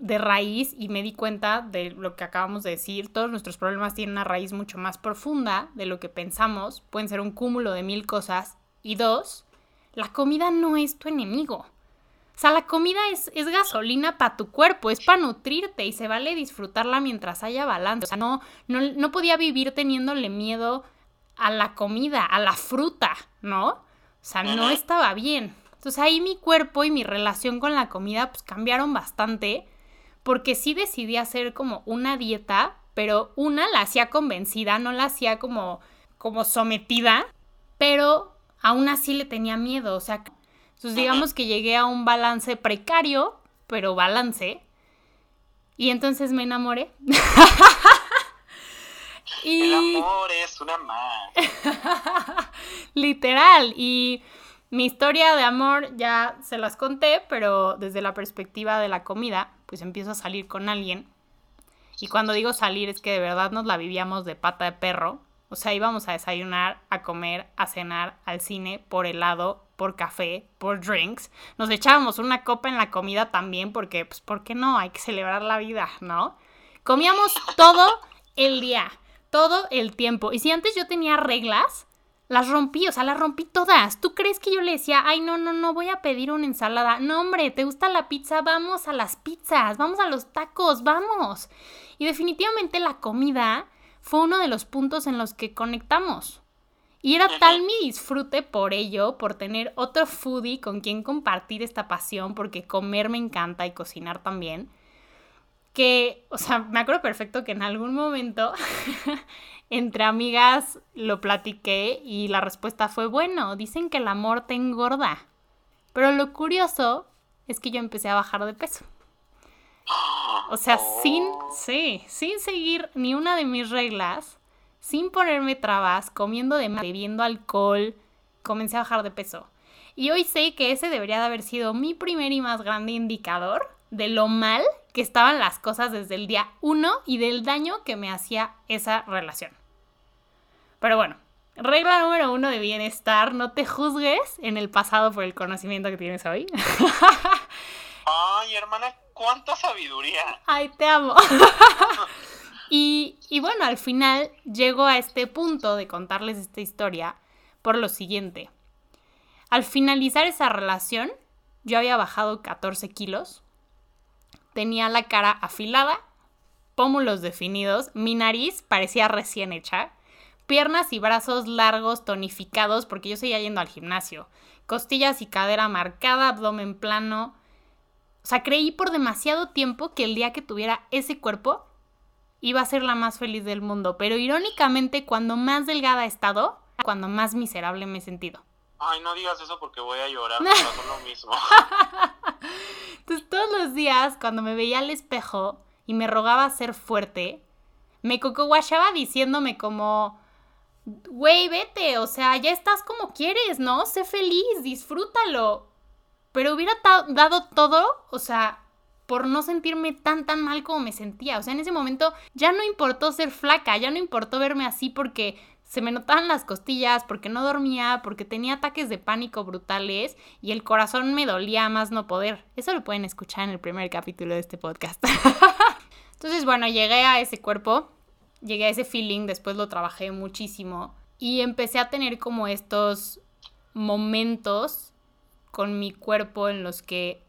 de 0.01 0.17
raíz 0.17 0.73
y 0.77 0.89
me 0.89 1.03
di 1.03 1.13
cuenta 1.13 1.61
de 1.61 1.91
lo 1.91 2.15
que 2.15 2.23
acabamos 2.23 2.63
de 2.63 2.71
decir. 2.71 3.13
Todos 3.13 3.29
nuestros 3.29 3.57
problemas 3.57 3.93
tienen 3.93 4.13
una 4.13 4.23
raíz 4.23 4.51
mucho 4.51 4.79
más 4.79 4.97
profunda 4.97 5.69
de 5.75 5.85
lo 5.85 5.99
que 5.99 6.09
pensamos. 6.09 6.81
Pueden 6.89 7.07
ser 7.07 7.21
un 7.21 7.31
cúmulo 7.31 7.71
de 7.71 7.83
mil 7.83 8.07
cosas. 8.07 8.57
Y 8.81 8.95
dos, 8.95 9.45
la 9.93 10.11
comida 10.11 10.49
no 10.49 10.75
es 10.75 10.97
tu 10.97 11.07
enemigo. 11.07 11.57
O 11.57 12.39
sea, 12.41 12.49
la 12.51 12.65
comida 12.65 12.99
es, 13.11 13.31
es 13.35 13.47
gasolina 13.47 14.17
para 14.17 14.37
tu 14.37 14.49
cuerpo, 14.49 14.89
es 14.89 15.05
para 15.05 15.21
nutrirte 15.21 15.85
y 15.85 15.93
se 15.93 16.07
vale 16.07 16.33
disfrutarla 16.33 16.99
mientras 16.99 17.43
haya 17.43 17.65
balance. 17.65 18.05
O 18.05 18.07
sea, 18.07 18.17
no, 18.17 18.41
no, 18.67 18.81
no 18.81 19.11
podía 19.11 19.37
vivir 19.37 19.71
teniéndole 19.71 20.29
miedo 20.29 20.83
a 21.35 21.51
la 21.51 21.75
comida, 21.75 22.25
a 22.25 22.39
la 22.39 22.53
fruta, 22.53 23.15
¿no? 23.41 23.67
O 23.69 23.83
sea, 24.23 24.43
no 24.43 24.71
estaba 24.71 25.13
bien. 25.13 25.55
Entonces 25.73 25.99
ahí 25.99 26.21
mi 26.21 26.37
cuerpo 26.37 26.83
y 26.83 26.89
mi 26.89 27.03
relación 27.03 27.59
con 27.59 27.75
la 27.75 27.89
comida 27.89 28.31
pues 28.31 28.41
cambiaron 28.41 28.93
bastante 28.93 29.67
porque 30.23 30.55
sí 30.55 30.73
decidí 30.73 31.17
hacer 31.17 31.53
como 31.53 31.83
una 31.85 32.17
dieta, 32.17 32.77
pero 32.93 33.31
una 33.35 33.67
la 33.69 33.81
hacía 33.81 34.09
convencida, 34.09 34.79
no 34.79 34.91
la 34.91 35.05
hacía 35.05 35.39
como 35.39 35.79
como 36.17 36.43
sometida, 36.43 37.25
pero 37.79 38.37
aún 38.61 38.87
así 38.87 39.15
le 39.15 39.25
tenía 39.25 39.57
miedo, 39.57 39.95
o 39.95 39.99
sea, 39.99 40.23
entonces 40.81 40.95
digamos 40.95 41.33
que 41.33 41.47
llegué 41.47 41.75
a 41.75 41.85
un 41.85 42.05
balance 42.05 42.55
precario, 42.57 43.39
pero 43.65 43.95
balance. 43.95 44.61
Y 45.77 45.89
entonces 45.89 46.31
me 46.31 46.43
enamoré. 46.43 46.91
y... 49.43 49.61
El 49.61 49.97
amor 49.97 50.29
es 50.43 50.61
una 50.61 50.77
más. 50.79 51.33
Literal. 52.93 53.73
Y 53.75 54.23
mi 54.71 54.85
historia 54.85 55.35
de 55.35 55.43
amor 55.43 55.95
ya 55.97 56.37
se 56.43 56.57
las 56.57 56.77
conté, 56.77 57.23
pero 57.29 57.77
desde 57.77 58.01
la 58.01 58.13
perspectiva 58.13 58.79
de 58.79 58.89
la 58.89 59.03
comida, 59.03 59.53
pues 59.71 59.81
empiezo 59.81 60.11
a 60.11 60.15
salir 60.15 60.49
con 60.49 60.67
alguien. 60.67 61.07
Y 62.01 62.07
cuando 62.07 62.33
digo 62.33 62.51
salir 62.51 62.89
es 62.89 62.99
que 62.99 63.13
de 63.13 63.19
verdad 63.19 63.51
nos 63.51 63.65
la 63.65 63.77
vivíamos 63.77 64.25
de 64.25 64.35
pata 64.35 64.65
de 64.65 64.73
perro. 64.73 65.21
O 65.47 65.55
sea, 65.55 65.73
íbamos 65.73 66.09
a 66.09 66.11
desayunar, 66.11 66.81
a 66.89 67.03
comer, 67.03 67.47
a 67.55 67.67
cenar, 67.67 68.17
al 68.25 68.41
cine, 68.41 68.83
por 68.89 69.05
helado, 69.05 69.63
por 69.77 69.95
café, 69.95 70.45
por 70.57 70.81
drinks. 70.81 71.31
Nos 71.57 71.69
echábamos 71.69 72.19
una 72.19 72.43
copa 72.43 72.67
en 72.67 72.75
la 72.75 72.91
comida 72.91 73.31
también 73.31 73.71
porque, 73.71 74.03
pues, 74.03 74.19
¿por 74.19 74.43
qué 74.43 74.55
no? 74.55 74.77
Hay 74.77 74.89
que 74.89 74.99
celebrar 74.99 75.41
la 75.41 75.57
vida, 75.57 75.87
¿no? 76.01 76.37
Comíamos 76.83 77.33
todo 77.55 77.87
el 78.35 78.59
día, 78.59 78.91
todo 79.29 79.67
el 79.71 79.95
tiempo. 79.95 80.33
Y 80.33 80.39
si 80.39 80.51
antes 80.51 80.75
yo 80.75 80.85
tenía 80.85 81.15
reglas, 81.15 81.87
las 82.31 82.47
rompí, 82.47 82.87
o 82.87 82.93
sea, 82.93 83.03
las 83.03 83.19
rompí 83.19 83.43
todas. 83.43 83.99
¿Tú 83.99 84.15
crees 84.15 84.39
que 84.39 84.53
yo 84.53 84.61
le 84.61 84.71
decía, 84.71 85.03
ay, 85.05 85.19
no, 85.19 85.37
no, 85.37 85.51
no, 85.51 85.73
voy 85.73 85.89
a 85.89 86.01
pedir 86.01 86.31
una 86.31 86.45
ensalada? 86.45 87.01
No, 87.01 87.19
hombre, 87.19 87.51
¿te 87.51 87.65
gusta 87.65 87.89
la 87.89 88.07
pizza? 88.07 88.41
Vamos 88.41 88.87
a 88.87 88.93
las 88.93 89.17
pizzas, 89.17 89.77
vamos 89.77 89.99
a 89.99 90.07
los 90.07 90.31
tacos, 90.31 90.81
vamos. 90.83 91.49
Y 91.97 92.05
definitivamente 92.05 92.79
la 92.79 93.01
comida 93.01 93.65
fue 93.99 94.21
uno 94.21 94.37
de 94.37 94.47
los 94.47 94.63
puntos 94.63 95.07
en 95.07 95.17
los 95.17 95.33
que 95.33 95.53
conectamos. 95.53 96.41
Y 97.01 97.15
era 97.15 97.27
tal 97.37 97.63
mi 97.63 97.73
disfrute 97.83 98.43
por 98.43 98.73
ello, 98.73 99.17
por 99.17 99.33
tener 99.33 99.73
otro 99.75 100.05
foodie 100.05 100.61
con 100.61 100.79
quien 100.79 101.03
compartir 101.03 101.61
esta 101.61 101.89
pasión, 101.89 102.33
porque 102.33 102.63
comer 102.63 103.09
me 103.09 103.17
encanta 103.17 103.65
y 103.65 103.71
cocinar 103.71 104.23
también, 104.23 104.69
que, 105.73 106.25
o 106.29 106.37
sea, 106.37 106.59
me 106.59 106.79
acuerdo 106.79 107.01
perfecto 107.01 107.43
que 107.43 107.51
en 107.51 107.61
algún 107.61 107.93
momento 107.93 108.53
entre 109.71 110.03
amigas 110.03 110.79
lo 110.93 111.21
platiqué 111.21 112.01
y 112.03 112.27
la 112.27 112.41
respuesta 112.41 112.89
fue, 112.89 113.07
bueno, 113.07 113.55
dicen 113.55 113.89
que 113.89 113.97
el 113.97 114.07
amor 114.09 114.41
te 114.41 114.53
engorda. 114.53 115.25
Pero 115.93 116.11
lo 116.11 116.33
curioso 116.33 117.07
es 117.47 117.61
que 117.61 117.71
yo 117.71 117.79
empecé 117.79 118.09
a 118.09 118.15
bajar 118.15 118.45
de 118.45 118.53
peso. 118.53 118.83
O 120.49 120.57
sea, 120.57 120.77
sin, 121.01 121.23
sí, 121.55 122.03
sin 122.07 122.39
seguir 122.41 122.89
ni 122.95 123.15
una 123.15 123.37
de 123.37 123.45
mis 123.45 123.69
reglas, 123.69 124.37
sin 124.81 125.09
ponerme 125.09 125.55
trabas, 125.55 126.11
comiendo 126.11 126.57
de 126.57 126.67
más, 126.67 126.81
bebiendo 126.81 127.23
alcohol, 127.23 127.95
comencé 128.43 128.75
a 128.75 128.81
bajar 128.81 129.03
de 129.03 129.11
peso. 129.11 129.47
Y 129.95 130.11
hoy 130.11 130.25
sé 130.25 130.53
que 130.53 130.73
ese 130.73 130.89
debería 130.89 131.19
de 131.19 131.25
haber 131.25 131.43
sido 131.43 131.73
mi 131.73 131.93
primer 131.93 132.33
y 132.33 132.41
más 132.41 132.61
grande 132.61 132.91
indicador 132.91 133.73
de 133.89 134.09
lo 134.09 134.27
mal 134.27 134.63
que 134.91 135.01
estaban 135.01 135.39
las 135.39 135.59
cosas 135.59 135.93
desde 135.93 136.15
el 136.15 136.27
día 136.27 136.49
uno 136.59 136.91
y 137.05 137.19
del 137.19 137.45
daño 137.45 137.85
que 137.85 137.95
me 137.95 138.11
hacía 138.11 138.55
esa 138.67 139.03
relación. 139.03 139.60
Pero 140.81 140.97
bueno, 140.97 141.15
regla 141.55 141.99
número 141.99 142.33
uno 142.33 142.49
de 142.49 142.57
bienestar, 142.57 143.35
no 143.35 143.51
te 143.51 143.67
juzgues 143.67 144.39
en 144.39 144.57
el 144.57 144.71
pasado 144.71 145.11
por 145.11 145.23
el 145.23 145.35
conocimiento 145.35 145.91
que 145.91 145.97
tienes 145.97 146.25
hoy. 146.25 146.47
Ay, 148.05 148.55
hermana, 148.55 148.91
cuánta 149.13 149.55
sabiduría. 149.55 150.41
Ay, 150.47 150.69
te 150.69 150.87
amo. 150.87 151.15
y, 152.71 153.19
y 153.29 153.39
bueno, 153.41 153.63
al 153.63 153.77
final 153.77 154.31
llego 154.43 154.85
a 154.85 154.97
este 154.97 155.27
punto 155.27 155.75
de 155.75 155.87
contarles 155.87 156.39
esta 156.39 156.61
historia 156.61 157.15
por 157.61 157.77
lo 157.77 157.87
siguiente. 157.87 158.49
Al 159.51 159.63
finalizar 159.63 160.25
esa 160.25 160.49
relación, 160.49 161.11
yo 161.63 161.77
había 161.77 161.95
bajado 161.95 162.41
14 162.41 162.89
kilos, 162.89 163.43
tenía 164.53 164.89
la 164.89 165.03
cara 165.03 165.29
afilada, 165.29 166.01
pómulos 166.73 167.21
definidos, 167.21 167.91
mi 167.93 168.15
nariz 168.15 168.63
parecía 168.63 169.07
recién 169.07 169.53
hecha, 169.53 169.91
piernas 170.51 170.91
y 170.91 170.99
brazos 170.99 171.47
largos, 171.47 172.03
tonificados, 172.03 172.85
porque 172.85 173.07
yo 173.07 173.15
seguía 173.15 173.39
yendo 173.39 173.61
al 173.61 173.69
gimnasio, 173.69 174.27
costillas 174.65 175.21
y 175.21 175.25
cadera 175.25 175.69
marcada, 175.69 176.27
abdomen 176.27 176.77
plano, 176.77 177.33
o 178.21 178.27
sea, 178.27 178.43
creí 178.43 178.69
por 178.71 178.91
demasiado 178.91 179.51
tiempo 179.51 179.93
que 179.93 180.03
el 180.03 180.13
día 180.13 180.33
que 180.33 180.41
tuviera 180.41 180.85
ese 180.91 181.21
cuerpo 181.21 181.65
iba 182.41 182.59
a 182.59 182.65
ser 182.65 182.83
la 182.83 182.95
más 182.95 183.17
feliz 183.17 183.45
del 183.45 183.61
mundo, 183.61 183.95
pero 183.97 184.17
irónicamente 184.17 185.05
cuando 185.05 185.37
más 185.37 185.67
delgada 185.67 186.03
he 186.03 186.07
estado, 186.07 186.59
cuando 186.83 187.07
más 187.07 187.33
miserable 187.33 187.85
me 187.85 187.99
he 187.99 188.01
sentido. 188.01 188.43
Ay, 188.77 188.99
no 188.99 189.13
digas 189.13 189.39
eso 189.39 189.57
porque 189.57 189.79
voy 189.79 189.99
a 189.99 190.09
llorar, 190.09 190.39
pasó 190.43 190.83
lo 190.85 190.99
mismo. 191.07 191.31
Entonces 192.99 193.29
todos 193.29 193.49
los 193.57 193.73
días 193.73 194.17
cuando 194.19 194.41
me 194.41 194.55
veía 194.55 194.79
al 194.79 194.89
espejo 194.89 195.61
y 195.85 195.93
me 195.93 196.07
rogaba 196.07 196.49
ser 196.49 196.73
fuerte, 196.73 197.41
me 198.01 198.19
cocoguachaba 198.19 198.91
diciéndome 198.91 199.57
como, 199.57 200.19
güey, 200.85 201.49
vete, 201.49 201.97
o 201.97 202.07
sea, 202.07 202.37
ya 202.37 202.51
estás 202.51 202.83
como 202.83 203.13
quieres, 203.13 203.59
¿no? 203.59 203.85
Sé 203.85 204.03
feliz, 204.03 204.63
disfrútalo. 204.63 205.67
Pero 206.31 206.53
hubiera 206.53 206.73
dado 207.09 207.49
todo, 207.53 207.85
o 208.09 208.19
sea, 208.19 208.63
por 209.05 209.27
no 209.27 209.41
sentirme 209.41 209.91
tan 209.91 210.25
tan 210.25 210.41
mal 210.41 210.63
como 210.63 210.79
me 210.79 210.93
sentía. 210.93 211.37
O 211.37 211.43
sea, 211.43 211.53
en 211.53 211.59
ese 211.59 211.71
momento 211.71 212.13
ya 212.33 212.53
no 212.53 212.63
importó 212.63 213.11
ser 213.11 213.29
flaca, 213.29 213.75
ya 213.77 213.91
no 213.91 213.97
importó 213.97 214.39
verme 214.39 214.65
así 214.65 214.89
porque 214.89 215.37
se 215.71 215.81
me 215.81 215.91
notaban 215.91 216.27
las 216.27 216.45
costillas, 216.45 217.03
porque 217.05 217.29
no 217.29 217.43
dormía, 217.43 218.01
porque 218.03 218.25
tenía 218.25 218.55
ataques 218.55 218.89
de 218.89 218.97
pánico 218.97 219.43
brutales 219.43 220.17
y 220.41 220.51
el 220.51 220.63
corazón 220.63 221.13
me 221.13 221.25
dolía 221.25 221.69
más 221.69 221.91
no 221.91 222.07
poder. 222.07 222.45
Eso 222.55 222.73
lo 222.73 222.83
pueden 222.83 223.05
escuchar 223.05 223.45
en 223.45 223.51
el 223.51 223.59
primer 223.59 223.89
capítulo 223.89 224.33
de 224.33 224.41
este 224.41 224.57
podcast. 224.57 225.01
Entonces, 226.13 226.45
bueno, 226.45 226.67
llegué 226.67 227.05
a 227.05 227.19
ese 227.19 227.39
cuerpo, 227.39 227.89
llegué 228.41 228.65
a 228.65 228.69
ese 228.69 228.85
feeling, 228.85 229.25
después 229.25 229.55
lo 229.55 229.69
trabajé 229.69 230.11
muchísimo 230.11 230.93
y 231.19 231.41
empecé 231.41 231.79
a 231.79 231.89
tener 231.89 232.17
como 232.17 232.47
estos 232.47 233.19
momentos 233.73 234.91
con 235.51 235.79
mi 235.79 235.91
cuerpo 235.91 236.49
en 236.49 236.63
los 236.63 236.81
que 236.81 237.21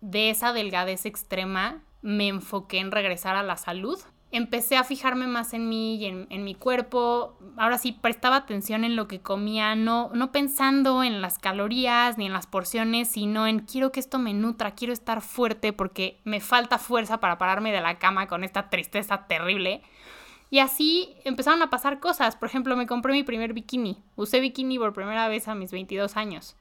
de 0.00 0.30
esa 0.30 0.52
delgadez 0.52 1.06
extrema 1.06 1.82
me 2.02 2.28
enfoqué 2.28 2.78
en 2.78 2.90
regresar 2.90 3.36
a 3.36 3.42
la 3.42 3.56
salud. 3.56 3.98
Empecé 4.30 4.76
a 4.76 4.84
fijarme 4.84 5.26
más 5.26 5.54
en 5.54 5.70
mí 5.70 5.96
y 5.96 6.04
en, 6.06 6.44
mi 6.44 6.54
cuerpo. 6.54 7.38
Ahora 7.56 7.78
sí, 7.78 7.92
prestaba 7.92 8.36
atención 8.36 8.84
en 8.84 8.94
lo 8.94 9.08
que 9.08 9.20
comía, 9.20 9.74
no, 9.74 10.10
no 10.12 10.32
pensando 10.32 11.02
en 11.02 11.22
las 11.22 11.38
calorías 11.38 12.18
ni 12.18 12.26
en 12.26 12.34
las 12.34 12.46
porciones, 12.46 13.08
sino 13.08 13.46
en 13.46 13.60
quiero 13.60 13.90
que 13.90 14.00
esto 14.00 14.18
me 14.18 14.34
nutra, 14.34 14.74
quiero 14.74 14.92
estar 14.92 15.22
fuerte 15.22 15.72
porque 15.72 16.20
me 16.24 16.40
falta 16.40 16.78
fuerza 16.78 17.20
para 17.20 17.38
pararme 17.38 17.72
de 17.72 17.80
la 17.80 17.98
cama 17.98 18.26
con 18.26 18.44
esta 18.44 18.68
tristeza 18.68 19.26
terrible. 19.26 19.82
Y 20.50 20.60
así 20.60 21.14
empezaron 21.24 21.62
a 21.62 21.70
pasar 21.70 22.00
cosas. 22.00 22.36
Por 22.36 22.48
ejemplo, 22.48 22.76
me 22.76 22.86
compré 22.86 23.12
mi 23.12 23.22
primer 23.22 23.52
bikini. 23.52 24.02
Usé 24.16 24.40
bikini 24.40 24.78
por 24.78 24.92
primera 24.92 25.28
vez 25.28 25.48
a 25.48 25.54
mis 25.54 25.70
22 25.70 26.16
años. 26.16 26.56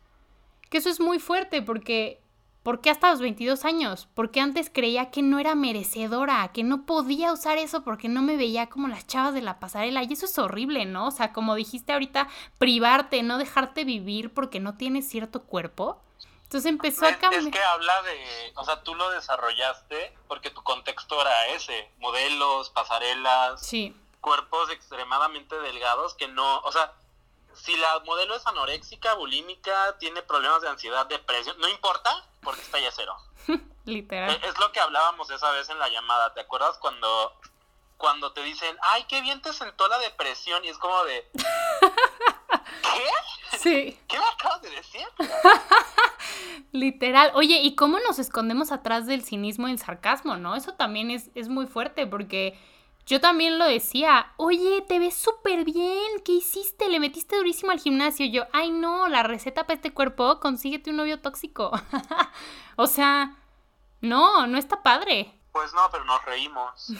Que 0.69 0.79
eso 0.79 0.89
es 0.89 0.99
muy 0.99 1.19
fuerte 1.19 1.61
porque 1.61 2.19
¿Por 2.67 2.81
qué 2.81 2.89
hasta 2.89 3.11
los 3.11 3.21
22 3.21 3.63
años? 3.63 4.09
Porque 4.13 4.41
antes 4.41 4.69
creía 4.69 5.09
que 5.09 5.21
no 5.21 5.39
era 5.39 5.55
merecedora, 5.55 6.51
que 6.53 6.65
no 6.65 6.85
podía 6.85 7.31
usar 7.31 7.57
eso 7.57 7.81
porque 7.81 8.09
no 8.09 8.21
me 8.21 8.35
veía 8.35 8.67
como 8.67 8.89
las 8.89 9.07
chavas 9.07 9.33
de 9.33 9.41
la 9.41 9.57
pasarela. 9.57 10.03
Y 10.03 10.11
eso 10.11 10.25
es 10.25 10.37
horrible, 10.37 10.83
¿no? 10.83 11.07
O 11.07 11.11
sea, 11.11 11.31
como 11.31 11.55
dijiste 11.55 11.93
ahorita, 11.93 12.27
privarte, 12.57 13.23
no 13.23 13.37
dejarte 13.37 13.85
vivir 13.85 14.33
porque 14.33 14.59
no 14.59 14.75
tienes 14.75 15.07
cierto 15.07 15.43
cuerpo. 15.43 16.01
Entonces 16.47 16.69
empezó 16.69 17.05
a 17.05 17.17
cambiar. 17.17 17.43
Es 17.43 17.51
que 17.51 17.61
habla 17.61 18.01
de, 18.03 18.53
o 18.55 18.63
sea, 18.63 18.81
tú 18.81 18.95
lo 18.95 19.09
desarrollaste 19.09 20.17
porque 20.29 20.49
tu 20.49 20.63
contexto 20.63 21.19
era 21.19 21.47
ese, 21.47 21.91
modelos, 21.97 22.69
pasarelas, 22.69 23.59
sí. 23.67 23.93
cuerpos 24.21 24.69
extremadamente 24.69 25.59
delgados 25.59 26.13
que 26.13 26.29
no, 26.29 26.59
o 26.59 26.71
sea, 26.71 26.93
si 27.53 27.75
la 27.75 27.99
modelo 28.05 28.33
es 28.33 28.47
anoréxica, 28.47 29.15
bulímica, 29.15 29.97
tiene 29.99 30.21
problemas 30.21 30.61
de 30.61 30.69
ansiedad, 30.69 31.05
depresión, 31.07 31.59
no 31.59 31.67
importa, 31.67 32.25
porque 32.41 32.61
está 32.61 32.79
ya 32.79 32.91
cero. 32.95 33.13
Literal. 33.83 34.29
Es, 34.29 34.43
es, 34.51 34.57
lo 34.57 34.71
que 34.71 34.79
hablábamos 34.79 35.29
esa 35.29 35.51
vez 35.51 35.69
en 35.69 35.79
la 35.79 35.89
llamada, 35.89 36.33
¿te 36.33 36.39
acuerdas 36.39 36.77
cuando 36.77 37.41
cuando 37.97 38.31
te 38.31 38.41
dicen, 38.43 38.77
"Ay, 38.83 39.03
qué 39.09 39.19
bien 39.19 39.41
te 39.41 39.51
sentó 39.51 39.89
la 39.89 39.99
depresión" 39.99 40.63
y 40.63 40.69
es 40.69 40.77
como 40.77 41.03
de 41.03 41.29
¿Qué? 42.81 43.57
Sí. 43.57 43.99
¿Qué 44.07 44.17
me 44.17 44.25
acabas 44.25 44.61
de 44.61 44.69
decir? 44.69 45.07
Literal. 46.71 47.31
Oye, 47.33 47.61
¿y 47.61 47.75
cómo 47.75 47.99
nos 47.99 48.19
escondemos 48.19 48.71
atrás 48.71 49.05
del 49.05 49.23
cinismo 49.23 49.67
y 49.67 49.71
el 49.71 49.79
sarcasmo, 49.79 50.37
no? 50.37 50.55
Eso 50.55 50.73
también 50.73 51.11
es, 51.11 51.29
es 51.35 51.49
muy 51.49 51.65
fuerte 51.65 52.05
porque 52.07 52.59
Yo 53.05 53.21
también 53.21 53.57
lo 53.57 53.65
decía, 53.65 54.33
oye, 54.35 54.81
te 54.81 54.99
ves 54.99 55.15
súper 55.15 55.63
bien, 55.63 56.21
¿qué 56.25 56.33
hiciste? 56.33 56.89
Le 56.89 56.99
metiste 56.99 57.37
durísimo 57.37 57.71
al 57.71 57.79
gimnasio. 57.79 58.25
Yo, 58.25 58.43
ay 58.51 58.69
no, 58.69 59.07
la 59.07 59.23
receta 59.23 59.63
para 59.63 59.75
este 59.75 59.93
cuerpo, 59.93 60.41
consíguete 60.41 60.89
un 60.89 60.97
novio 60.97 61.21
tóxico. 61.21 61.71
o 62.75 62.85
sea, 62.85 63.37
no, 64.01 64.45
no 64.45 64.57
está 64.57 64.83
padre. 64.83 65.33
Pues 65.53 65.73
no, 65.73 65.89
pero 65.89 66.03
nos 66.03 66.23
reímos. 66.25 66.93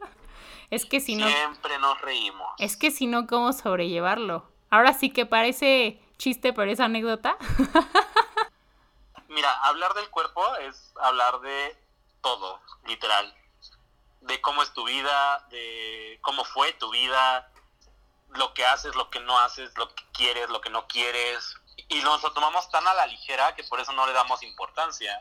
es 0.70 0.84
que 0.84 1.00
si 1.00 1.16
no... 1.16 1.26
Siempre 1.26 1.78
nos 1.78 2.00
reímos. 2.02 2.48
Es 2.58 2.76
que 2.76 2.90
si 2.90 3.06
no, 3.06 3.26
¿cómo 3.26 3.52
sobrellevarlo? 3.54 4.44
Ahora 4.70 4.92
sí 4.92 5.10
que 5.10 5.24
parece 5.24 5.98
chiste, 6.18 6.52
pero 6.52 6.70
es 6.70 6.78
anécdota. 6.78 7.36
Mira, 9.28 9.52
hablar 9.62 9.94
del 9.94 10.10
cuerpo 10.10 10.56
es 10.56 10.92
hablar 10.96 11.40
de 11.40 11.76
todo, 12.20 12.60
literal 12.84 13.34
de 14.20 14.40
cómo 14.40 14.62
es 14.62 14.72
tu 14.72 14.84
vida, 14.84 15.46
de 15.50 16.18
cómo 16.22 16.44
fue 16.44 16.72
tu 16.74 16.90
vida, 16.90 17.50
lo 18.30 18.52
que 18.54 18.66
haces, 18.66 18.94
lo 18.94 19.10
que 19.10 19.20
no 19.20 19.38
haces, 19.38 19.76
lo 19.76 19.92
que 19.94 20.04
quieres, 20.12 20.48
lo 20.50 20.60
que 20.60 20.70
no 20.70 20.86
quieres. 20.86 21.56
Y 21.88 22.00
nos 22.00 22.22
lo 22.22 22.32
tomamos 22.32 22.68
tan 22.70 22.86
a 22.86 22.94
la 22.94 23.06
ligera 23.06 23.54
que 23.54 23.64
por 23.64 23.80
eso 23.80 23.92
no 23.92 24.06
le 24.06 24.12
damos 24.12 24.42
importancia. 24.42 25.20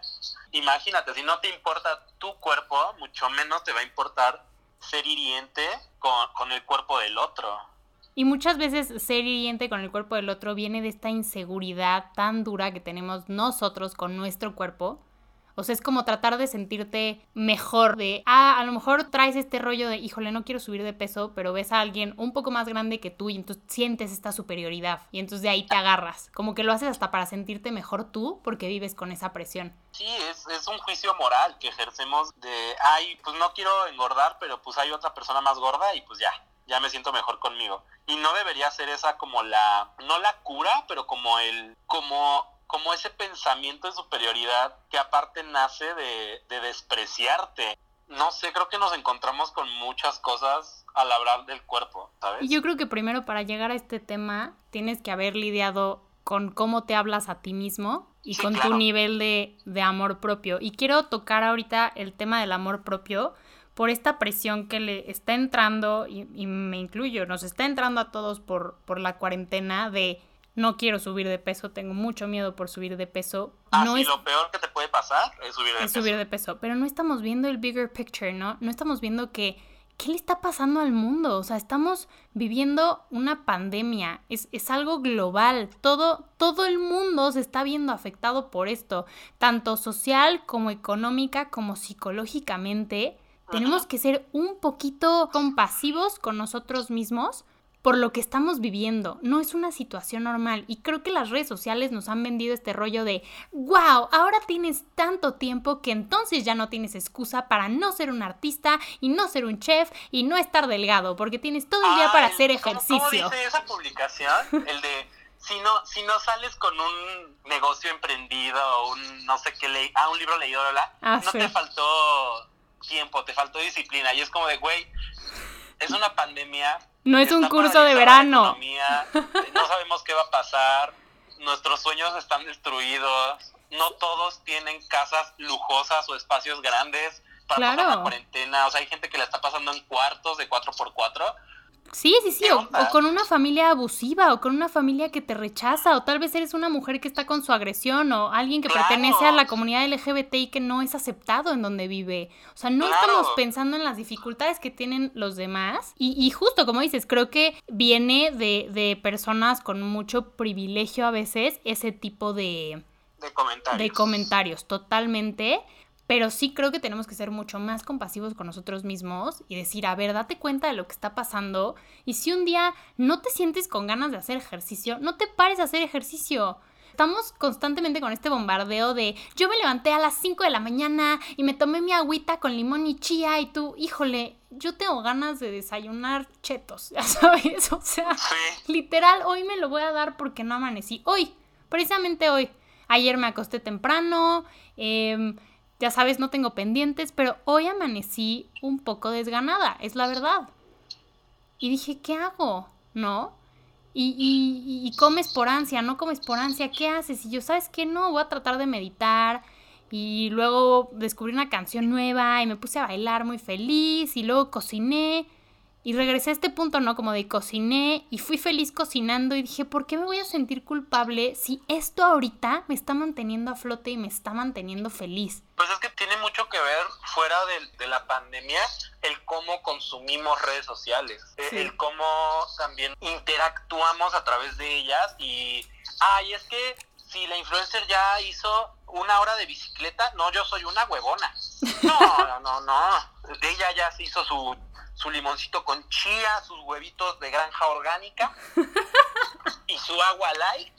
Imagínate, 0.51 1.13
si 1.13 1.23
no 1.23 1.39
te 1.39 1.49
importa 1.49 2.05
tu 2.17 2.35
cuerpo, 2.39 2.93
mucho 2.99 3.29
menos 3.29 3.63
te 3.63 3.71
va 3.71 3.79
a 3.79 3.83
importar 3.83 4.43
ser 4.79 5.05
hiriente 5.05 5.67
con, 5.99 6.33
con 6.33 6.51
el 6.51 6.63
cuerpo 6.65 6.99
del 6.99 7.17
otro. 7.17 7.61
Y 8.17 8.25
muchas 8.25 8.57
veces 8.57 8.99
ser 8.99 9.25
hiriente 9.25 9.69
con 9.69 9.79
el 9.79 9.91
cuerpo 9.91 10.15
del 10.15 10.29
otro 10.29 10.55
viene 10.55 10.81
de 10.81 10.87
esta 10.87 11.11
inseguridad 11.11 12.05
tan 12.15 12.43
dura 12.43 12.73
que 12.73 12.79
tenemos 12.79 13.29
nosotros 13.29 13.93
con 13.93 14.17
nuestro 14.17 14.55
cuerpo, 14.55 15.03
o 15.53 15.61
sea, 15.61 15.73
es 15.73 15.81
como 15.81 16.03
tratar 16.03 16.37
de 16.37 16.47
sentirte 16.47 17.23
mejor, 17.35 17.95
de, 17.95 18.23
ah, 18.25 18.57
a 18.59 18.63
lo 18.63 18.71
mejor 18.71 19.11
traes 19.11 19.35
este 19.35 19.59
rollo 19.59 19.87
de, 19.87 19.97
híjole, 19.97 20.31
no 20.31 20.45
quiero 20.45 20.59
subir 20.59 20.81
de 20.81 20.93
peso, 20.93 21.33
pero 21.35 21.53
ves 21.53 21.71
a 21.71 21.79
alguien 21.79 22.15
un 22.17 22.33
poco 22.33 22.49
más 22.49 22.67
grande 22.67 22.99
que 22.99 23.11
tú 23.11 23.29
y 23.29 23.35
entonces 23.35 23.63
sientes 23.67 24.11
esta 24.11 24.31
superioridad 24.31 25.03
y 25.11 25.19
entonces 25.19 25.43
de 25.43 25.49
ahí 25.49 25.67
te 25.67 25.75
agarras. 25.75 26.31
Como 26.33 26.55
que 26.55 26.63
lo 26.63 26.73
haces 26.73 26.89
hasta 26.89 27.11
para 27.11 27.27
sentirte 27.27 27.71
mejor 27.71 28.11
tú 28.11 28.41
porque 28.43 28.67
vives 28.67 28.95
con 28.95 29.11
esa 29.11 29.31
presión. 29.31 29.75
Sí, 29.91 30.07
es, 30.31 30.67
un 30.67 30.79
juicio 30.79 31.13
moral 31.19 31.55
que 31.59 31.67
ejercemos 31.67 32.31
de, 32.39 32.75
ay, 32.81 33.15
pues 33.23 33.35
no 33.37 33.53
quiero 33.53 33.69
engordar, 33.87 34.37
pero 34.39 34.59
pues 34.63 34.75
hay 34.79 34.89
otra 34.89 35.13
persona 35.13 35.39
más 35.41 35.59
gorda 35.59 35.93
y 35.93 36.01
pues 36.01 36.17
ya, 36.17 36.31
ya 36.67 36.79
me 36.79 36.89
siento 36.89 37.11
mejor 37.11 37.39
conmigo. 37.39 37.83
Y 38.05 38.15
no 38.17 38.33
debería 38.33 38.69
ser 38.71 38.89
esa 38.89 39.17
como 39.17 39.43
la, 39.43 39.91
no 40.05 40.19
la 40.19 40.33
cura, 40.43 40.85
pero 40.87 41.07
como 41.07 41.39
el, 41.39 41.75
como 41.85 42.57
como 42.67 42.93
ese 42.93 43.09
pensamiento 43.09 43.87
de 43.87 43.93
superioridad 43.93 44.75
que 44.89 44.97
aparte 44.97 45.41
nace 45.43 45.85
de, 45.95 46.59
despreciarte. 46.61 47.77
No 48.09 48.31
sé, 48.31 48.53
creo 48.53 48.69
que 48.69 48.77
nos 48.77 48.93
encontramos 48.93 49.51
con 49.51 49.69
muchas 49.75 50.19
cosas 50.19 50.85
al 50.93 51.11
hablar 51.11 51.45
del 51.45 51.61
cuerpo, 51.63 52.11
¿sabes? 52.21 52.49
Yo 52.49 52.61
creo 52.61 52.77
que 52.77 52.85
primero 52.85 53.25
para 53.25 53.41
llegar 53.41 53.71
a 53.71 53.75
este 53.75 53.99
tema 53.99 54.55
tienes 54.69 55.01
que 55.01 55.11
haber 55.11 55.35
lidiado 55.35 56.03
con 56.23 56.51
cómo 56.51 56.83
te 56.83 56.95
hablas 56.95 57.29
a 57.29 57.41
ti 57.41 57.53
mismo 57.53 58.07
y 58.27 58.35
con 58.35 58.53
tu 58.55 58.75
nivel 58.75 59.19
de, 59.19 59.55
de, 59.63 59.81
amor 59.81 60.19
propio. 60.19 60.57
Y 60.59 60.71
quiero 60.71 61.05
tocar 61.05 61.45
ahorita 61.45 61.89
el 61.95 62.11
tema 62.11 62.41
del 62.41 62.51
amor 62.51 62.83
propio 62.83 63.33
por 63.73 63.89
esta 63.89 64.19
presión 64.19 64.67
que 64.67 64.81
le 64.81 65.09
está 65.09 65.33
entrando, 65.33 66.07
y, 66.07 66.27
y 66.35 66.45
me 66.45 66.77
incluyo, 66.77 67.25
nos 67.25 67.43
está 67.43 67.65
entrando 67.65 68.01
a 68.01 68.11
todos 68.11 68.41
por, 68.41 68.79
por 68.83 68.99
la 68.99 69.17
cuarentena 69.17 69.89
de 69.89 70.21
no 70.55 70.75
quiero 70.75 70.99
subir 70.99 71.27
de 71.27 71.39
peso, 71.39 71.71
tengo 71.71 71.93
mucho 71.93 72.27
miedo 72.27 72.53
por 72.55 72.67
subir 72.67 72.97
de 72.97 73.07
peso. 73.07 73.53
Ah, 73.71 73.85
no 73.85 73.95
es... 73.95 74.05
lo 74.05 74.21
peor 74.25 74.51
que 74.51 74.59
te 74.59 74.67
puede 74.67 74.89
pasar 74.89 75.31
es 75.47 75.55
subir 75.55 75.71
de 75.73 75.85
es 75.85 75.93
peso. 75.93 76.01
subir 76.01 76.17
de 76.17 76.25
peso, 76.25 76.57
pero 76.59 76.75
no 76.75 76.85
estamos 76.85 77.21
viendo 77.21 77.47
el 77.47 77.59
bigger 77.59 77.93
picture, 77.93 78.33
¿no? 78.33 78.57
No 78.59 78.69
estamos 78.69 78.99
viendo 78.99 79.31
que 79.31 79.57
¿qué 79.97 80.09
le 80.09 80.15
está 80.15 80.41
pasando 80.41 80.79
al 80.79 80.91
mundo? 80.91 81.37
O 81.37 81.43
sea, 81.43 81.57
estamos 81.57 82.07
viviendo 82.33 83.03
una 83.09 83.45
pandemia, 83.45 84.21
es, 84.29 84.47
es, 84.51 84.69
algo 84.69 84.99
global, 84.99 85.69
todo, 85.81 86.25
todo 86.37 86.65
el 86.65 86.77
mundo 86.77 87.31
se 87.31 87.39
está 87.39 87.63
viendo 87.63 87.91
afectado 87.91 88.51
por 88.51 88.67
esto, 88.67 89.05
tanto 89.39 89.75
social 89.75 90.45
como 90.45 90.69
económica 90.69 91.49
como 91.49 91.75
psicológicamente. 91.75 93.17
Tenemos 93.49 93.85
que 93.85 93.97
ser 93.97 94.27
un 94.33 94.59
poquito 94.59 95.29
compasivos 95.31 96.19
con 96.19 96.37
nosotros 96.37 96.91
mismos 96.91 97.45
por 97.87 97.97
lo 97.97 98.11
que 98.11 98.19
estamos 98.19 98.59
viviendo. 98.59 99.17
No 99.21 99.39
es 99.39 99.53
una 99.53 99.71
situación 99.71 100.23
normal. 100.23 100.65
Y 100.67 100.81
creo 100.81 101.03
que 101.03 101.09
las 101.09 101.29
redes 101.29 101.47
sociales 101.47 101.93
nos 101.93 102.09
han 102.09 102.21
vendido 102.21 102.53
este 102.53 102.73
rollo 102.73 103.05
de, 103.05 103.23
wow, 103.53 104.09
ahora 104.11 104.41
tienes 104.45 104.83
tanto 104.93 105.35
tiempo 105.35 105.81
que 105.81 105.91
entonces 105.91 106.43
ya 106.43 106.53
no 106.53 106.67
tienes 106.67 106.95
excusa 106.95 107.47
para 107.47 107.69
no 107.69 107.93
ser 107.93 108.09
un 108.09 108.23
artista 108.23 108.77
y 108.99 109.07
no 109.07 109.29
ser 109.29 109.45
un 109.45 109.61
chef 109.61 109.89
y 110.11 110.23
no 110.23 110.35
estar 110.35 110.67
delgado, 110.67 111.15
porque 111.15 111.39
tienes 111.39 111.69
todo 111.69 111.81
el 111.89 111.95
día 111.95 112.11
para 112.11 112.25
hacer 112.25 112.51
ejercicio. 112.51 112.97
¿cómo, 112.99 113.09
dice 113.09 113.45
esa 113.45 113.63
publicación? 113.63 114.35
El 114.51 114.81
de... 114.81 115.09
Si 115.39 115.57
no, 115.61 115.85
si 115.85 116.03
no 116.03 116.19
sales 116.19 116.57
con 116.57 116.77
un 116.77 117.37
negocio 117.45 117.89
emprendido 117.89 118.59
o 118.81 118.91
un 118.91 119.25
no 119.25 119.37
sé 119.37 119.53
qué 119.53 119.69
leí, 119.69 119.89
ah, 119.95 120.09
un 120.09 120.19
libro 120.19 120.37
leído, 120.39 120.61
¿verdad? 120.61 120.91
Ah, 121.01 121.21
no 121.23 121.31
te 121.31 121.47
faltó 121.47 122.49
tiempo, 122.85 123.23
te 123.23 123.33
faltó 123.33 123.59
disciplina. 123.59 124.13
Y 124.13 124.19
es 124.19 124.29
como 124.29 124.45
de, 124.47 124.57
güey, 124.57 124.91
es 125.79 125.89
una 125.91 126.13
pandemia 126.15 126.79
no 127.07 127.19
es 127.19 127.31
un 127.31 127.47
curso 127.47 127.81
de 127.83 127.95
verano. 127.95 128.57
no 129.13 129.67
sabemos 129.67 130.03
qué 130.03 130.13
va 130.13 130.23
a 130.23 130.29
pasar. 130.29 130.93
Nuestros 131.39 131.81
sueños 131.81 132.15
están 132.17 132.45
destruidos. 132.45 133.53
No 133.71 133.91
todos 133.91 134.43
tienen 134.43 134.85
casas 134.87 135.33
lujosas 135.37 136.07
o 136.09 136.15
espacios 136.15 136.61
grandes 136.61 137.23
para 137.47 137.71
pasar 137.71 137.97
la 137.97 138.01
cuarentena. 138.01 138.67
O 138.67 138.71
sea, 138.71 138.81
hay 138.81 138.87
gente 138.87 139.09
que 139.09 139.17
la 139.17 139.23
está 139.23 139.39
pasando 139.39 139.71
en 139.71 139.79
cuartos 139.85 140.37
de 140.37 140.49
4x4 140.49 141.35
Sí, 141.91 142.15
sí, 142.23 142.31
sí, 142.31 142.45
o, 142.51 142.67
con 142.91 143.05
una 143.05 143.25
familia 143.25 143.71
abusiva, 143.71 144.33
o 144.33 144.41
con 144.41 144.55
una 144.55 144.69
familia 144.69 145.11
que 145.11 145.21
te 145.21 145.33
rechaza, 145.33 145.95
o 145.95 146.03
tal 146.03 146.19
vez 146.19 146.33
eres 146.35 146.53
una 146.53 146.69
mujer 146.69 146.99
que 146.99 147.07
está 147.07 147.25
con 147.25 147.43
su 147.43 147.51
agresión, 147.51 148.11
o 148.11 148.31
alguien 148.31 148.61
que 148.61 148.69
pertenece 148.69 149.25
a 149.25 149.31
la 149.31 149.47
comunidad 149.47 149.87
LGBT 149.87 150.33
y 150.33 150.47
que 150.47 150.59
no 150.59 150.81
es 150.81 150.95
aceptado 150.95 151.53
en 151.53 151.61
donde 151.61 151.87
vive. 151.87 152.29
O 152.53 152.57
sea, 152.57 152.69
no 152.69 152.85
estamos 152.85 153.27
pensando 153.35 153.77
en 153.77 153.83
las 153.83 153.97
dificultades 153.97 154.59
que 154.59 154.71
tienen 154.71 155.11
los 155.13 155.35
demás. 155.35 155.93
Y, 155.97 156.13
y 156.17 156.29
justo 156.31 156.65
como 156.65 156.81
dices, 156.81 157.05
creo 157.05 157.29
que 157.29 157.61
viene 157.67 158.31
de, 158.31 158.69
de, 158.71 158.99
personas 159.01 159.61
con 159.61 159.81
mucho 159.81 160.31
privilegio 160.31 161.05
a 161.05 161.11
veces 161.11 161.59
ese 161.63 161.91
tipo 161.91 162.33
de... 162.33 162.83
De 163.19 163.33
comentarios. 163.33 163.79
De 163.79 163.89
comentarios, 163.89 164.67
totalmente 164.67 165.61
pero 166.07 166.31
sí 166.31 166.53
creo 166.53 166.71
que 166.71 166.79
tenemos 166.79 167.05
que 167.05 167.15
ser 167.15 167.31
mucho 167.31 167.59
más 167.59 167.83
compasivos 167.83 168.33
con 168.33 168.47
nosotros 168.47 168.85
mismos 168.85 169.43
y 169.49 169.57
decir, 169.57 169.85
a 169.85 169.95
ver, 169.95 170.13
date 170.13 170.39
cuenta 170.39 170.67
de 170.67 170.73
lo 170.73 170.87
que 170.87 170.93
está 170.93 171.13
pasando 171.13 171.75
y 172.05 172.13
si 172.13 172.31
un 172.31 172.45
día 172.45 172.73
no 172.95 173.21
te 173.21 173.29
sientes 173.29 173.67
con 173.67 173.87
ganas 173.87 174.11
de 174.11 174.17
hacer 174.17 174.37
ejercicio, 174.37 174.97
no 174.99 175.17
te 175.17 175.27
pares 175.27 175.59
a 175.59 175.63
hacer 175.63 175.83
ejercicio. 175.83 176.57
Estamos 176.91 177.31
constantemente 177.33 178.01
con 178.01 178.11
este 178.11 178.29
bombardeo 178.29 178.95
de 178.95 179.15
yo 179.35 179.49
me 179.49 179.57
levanté 179.57 179.91
a 179.93 179.99
las 179.99 180.15
5 180.15 180.45
de 180.45 180.49
la 180.49 180.59
mañana 180.59 181.19
y 181.35 181.43
me 181.43 181.53
tomé 181.53 181.79
mi 181.79 181.91
agüita 181.91 182.39
con 182.39 182.55
limón 182.55 182.87
y 182.87 182.95
chía 182.95 183.39
y 183.39 183.47
tú, 183.47 183.75
híjole, 183.77 184.37
yo 184.49 184.75
tengo 184.75 185.03
ganas 185.03 185.39
de 185.39 185.51
desayunar 185.51 186.27
chetos, 186.41 186.89
ya 186.95 187.03
sabes, 187.03 187.71
o 187.71 187.81
sea, 187.81 188.15
literal, 188.67 189.21
hoy 189.25 189.43
me 189.43 189.57
lo 189.57 189.69
voy 189.69 189.83
a 189.83 189.91
dar 189.91 190.17
porque 190.17 190.43
no 190.43 190.55
amanecí. 190.55 191.01
Hoy, 191.05 191.33
precisamente 191.69 192.29
hoy. 192.29 192.49
Ayer 192.89 193.17
me 193.17 193.27
acosté 193.27 193.59
temprano, 193.59 194.45
eh, 194.77 195.35
ya 195.79 195.91
sabes, 195.91 196.19
no 196.19 196.29
tengo 196.29 196.51
pendientes, 196.55 197.11
pero 197.11 197.37
hoy 197.45 197.67
amanecí 197.67 198.49
un 198.61 198.79
poco 198.79 199.11
desganada, 199.11 199.77
es 199.79 199.95
la 199.95 200.07
verdad. 200.07 200.49
Y 201.59 201.69
dije, 201.69 201.99
¿qué 201.99 202.15
hago? 202.15 202.67
¿No? 202.93 203.33
Y, 203.93 204.15
y, 204.17 204.87
y, 204.87 204.95
comes 204.95 205.33
por 205.33 205.49
ansia, 205.49 205.81
no 205.81 205.97
comes 205.97 206.19
por 206.19 206.37
ansia, 206.37 206.71
¿qué 206.71 206.87
haces? 206.87 207.25
Y 207.25 207.31
yo, 207.31 207.41
¿sabes 207.41 207.67
qué? 207.69 207.85
No, 207.87 208.11
voy 208.11 208.21
a 208.21 208.29
tratar 208.29 208.59
de 208.59 208.67
meditar. 208.67 209.41
Y 209.89 210.29
luego 210.29 210.89
descubrí 210.93 211.33
una 211.33 211.49
canción 211.49 211.89
nueva 211.89 212.43
y 212.43 212.45
me 212.45 212.57
puse 212.57 212.77
a 212.77 212.85
bailar 212.85 213.25
muy 213.25 213.39
feliz 213.39 214.15
y 214.15 214.23
luego 214.23 214.51
cociné. 214.51 215.25
Y 215.87 215.93
regresé 215.93 216.31
a 216.31 216.33
este 216.33 216.49
punto, 216.49 216.81
¿no? 216.81 216.97
Como 216.97 217.13
de 217.13 217.29
cociné 217.29 218.05
y 218.09 218.17
fui 218.17 218.37
feliz 218.37 218.73
cocinando 218.73 219.37
y 219.37 219.43
dije, 219.43 219.63
¿por 219.63 219.85
qué 219.87 219.95
me 219.95 220.03
voy 220.03 220.19
a 220.19 220.25
sentir 220.25 220.65
culpable 220.65 221.33
si 221.33 221.61
esto 221.69 222.03
ahorita 222.03 222.65
me 222.67 222.75
está 222.75 222.93
manteniendo 222.93 223.51
a 223.51 223.55
flote 223.55 223.91
y 223.91 223.95
me 223.95 224.09
está 224.09 224.31
manteniendo 224.33 224.89
feliz? 224.89 225.43
Pues 225.55 225.69
es 225.69 225.77
que 225.77 225.87
tiene 225.91 226.17
mucho 226.17 226.49
que 226.49 226.59
ver, 226.59 226.85
fuera 227.15 227.37
de, 227.77 227.87
la 227.87 228.05
pandemia, 228.05 228.59
el 229.01 229.23
cómo 229.23 229.61
consumimos 229.61 230.41
redes 230.41 230.65
sociales, 230.65 231.23
e, 231.37 231.61
el 231.61 231.77
cómo 231.77 232.03
también 232.57 232.93
interactuamos 232.99 234.13
a 234.13 234.25
través 234.25 234.57
de 234.57 234.79
ellas 234.79 235.15
y, 235.19 235.65
ay, 236.01 236.33
es 236.33 236.43
que 236.49 236.75
si 236.97 237.25
la 237.27 237.37
influencer 237.37 237.87
ya 237.87 238.19
hizo 238.23 238.77
una 238.87 239.21
hora 239.21 239.37
de 239.37 239.45
bicicleta, 239.45 240.11
no, 240.15 240.29
yo 240.33 240.43
soy 240.43 240.65
una 240.65 240.83
huevona. 240.83 241.33
No, 241.83 242.39
no, 242.41 242.61
no, 242.61 243.17
ella 243.41 243.71
ya 243.75 243.91
se 243.91 244.03
hizo 244.03 244.23
su 244.25 244.55
su 244.97 245.11
limoncito 245.11 245.63
con 245.63 245.87
chía, 245.89 246.41
sus 246.45 246.59
huevitos 246.61 247.19
de 247.19 247.29
granja 247.29 247.67
orgánica 247.67 248.35
y 249.67 249.77
su 249.77 249.93
agua 250.01 250.29
light. 250.33 250.73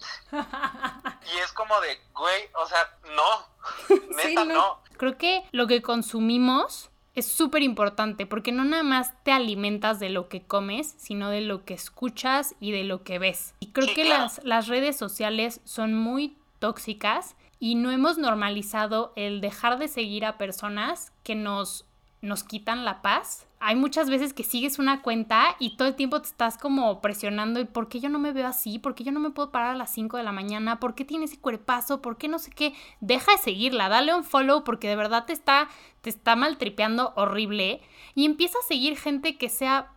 Y 1.32 1.38
es 1.38 1.52
como 1.52 1.80
de, 1.80 2.00
güey, 2.14 2.50
o 2.54 2.66
sea, 2.66 2.98
no, 3.14 3.96
neta 4.16 4.44
no. 4.44 4.82
Creo 4.96 5.16
que 5.16 5.44
lo 5.52 5.68
que 5.68 5.82
consumimos 5.82 6.90
es 7.14 7.30
súper 7.30 7.62
importante 7.62 8.26
porque 8.26 8.50
no 8.50 8.64
nada 8.64 8.82
más 8.82 9.12
te 9.22 9.30
alimentas 9.30 10.00
de 10.00 10.10
lo 10.10 10.28
que 10.28 10.44
comes, 10.44 10.96
sino 10.98 11.30
de 11.30 11.40
lo 11.40 11.64
que 11.64 11.74
escuchas 11.74 12.56
y 12.58 12.72
de 12.72 12.82
lo 12.82 13.04
que 13.04 13.20
ves. 13.20 13.54
Y 13.60 13.70
creo 13.70 13.94
que 13.94 14.04
las, 14.04 14.40
las 14.42 14.66
redes 14.66 14.96
sociales 14.96 15.60
son 15.64 15.94
muy 15.94 16.36
tóxicas 16.58 17.36
y 17.60 17.76
no 17.76 17.92
hemos 17.92 18.18
normalizado 18.18 19.12
el 19.14 19.40
dejar 19.40 19.78
de 19.78 19.88
seguir 19.88 20.24
a 20.24 20.38
personas 20.38 21.12
que 21.22 21.34
nos, 21.34 21.87
nos 22.20 22.44
quitan 22.44 22.84
la 22.84 23.02
paz. 23.02 23.46
Hay 23.60 23.74
muchas 23.74 24.08
veces 24.08 24.32
que 24.32 24.44
sigues 24.44 24.78
una 24.78 25.02
cuenta 25.02 25.56
y 25.58 25.76
todo 25.76 25.88
el 25.88 25.96
tiempo 25.96 26.20
te 26.20 26.28
estás 26.28 26.58
como 26.58 27.00
presionando 27.00 27.58
el 27.58 27.66
por 27.66 27.88
qué 27.88 27.98
yo 27.98 28.08
no 28.08 28.18
me 28.18 28.32
veo 28.32 28.46
así, 28.46 28.78
por 28.78 28.94
qué 28.94 29.02
yo 29.02 29.10
no 29.10 29.18
me 29.18 29.30
puedo 29.30 29.50
parar 29.50 29.70
a 29.72 29.78
las 29.78 29.90
5 29.90 30.16
de 30.16 30.22
la 30.22 30.30
mañana, 30.32 30.78
por 30.78 30.94
qué 30.94 31.04
tiene 31.04 31.24
ese 31.24 31.40
cuerpazo, 31.40 32.00
por 32.00 32.18
qué 32.18 32.28
no 32.28 32.38
sé 32.38 32.50
qué. 32.50 32.74
Deja 33.00 33.32
de 33.32 33.38
seguirla, 33.38 33.88
dale 33.88 34.14
un 34.14 34.24
follow 34.24 34.62
porque 34.62 34.88
de 34.88 34.96
verdad 34.96 35.26
te 35.26 35.32
está, 35.32 35.68
te 36.02 36.10
está 36.10 36.36
maltripeando 36.36 37.12
horrible 37.16 37.80
y 38.14 38.26
empieza 38.26 38.58
a 38.58 38.68
seguir 38.68 38.96
gente 38.96 39.36
que 39.36 39.48
sea 39.48 39.92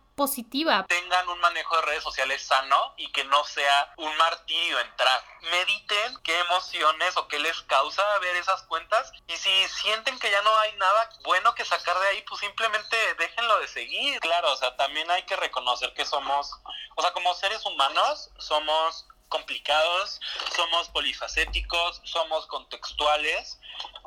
Tengan 0.88 1.28
un 1.28 1.40
manejo 1.40 1.76
de 1.76 1.82
redes 1.82 2.02
sociales 2.02 2.42
sano 2.42 2.94
y 2.96 3.10
que 3.12 3.24
no 3.24 3.44
sea 3.44 3.92
un 3.96 4.16
martirio 4.16 4.78
entrar. 4.80 5.24
Mediten 5.50 6.16
qué 6.22 6.38
emociones 6.40 7.16
o 7.16 7.28
qué 7.28 7.38
les 7.38 7.60
causa 7.62 8.02
ver 8.18 8.36
esas 8.36 8.62
cuentas 8.64 9.12
y 9.26 9.36
si 9.36 9.68
sienten 9.68 10.18
que 10.18 10.30
ya 10.30 10.42
no 10.42 10.56
hay 10.58 10.72
nada 10.76 11.10
bueno 11.24 11.54
que 11.54 11.64
sacar 11.64 11.98
de 11.98 12.08
ahí, 12.08 12.22
pues 12.28 12.40
simplemente 12.40 12.96
déjenlo 13.14 13.58
de 13.60 13.68
seguir. 13.68 14.20
Claro, 14.20 14.52
o 14.52 14.56
sea, 14.56 14.76
también 14.76 15.10
hay 15.10 15.24
que 15.24 15.36
reconocer 15.36 15.92
que 15.94 16.04
somos, 16.04 16.50
o 16.96 17.02
sea, 17.02 17.12
como 17.12 17.34
seres 17.34 17.64
humanos 17.64 18.30
somos 18.38 19.06
complicados, 19.28 20.20
somos 20.54 20.90
polifacéticos, 20.90 22.02
somos 22.04 22.46
contextuales 22.46 23.58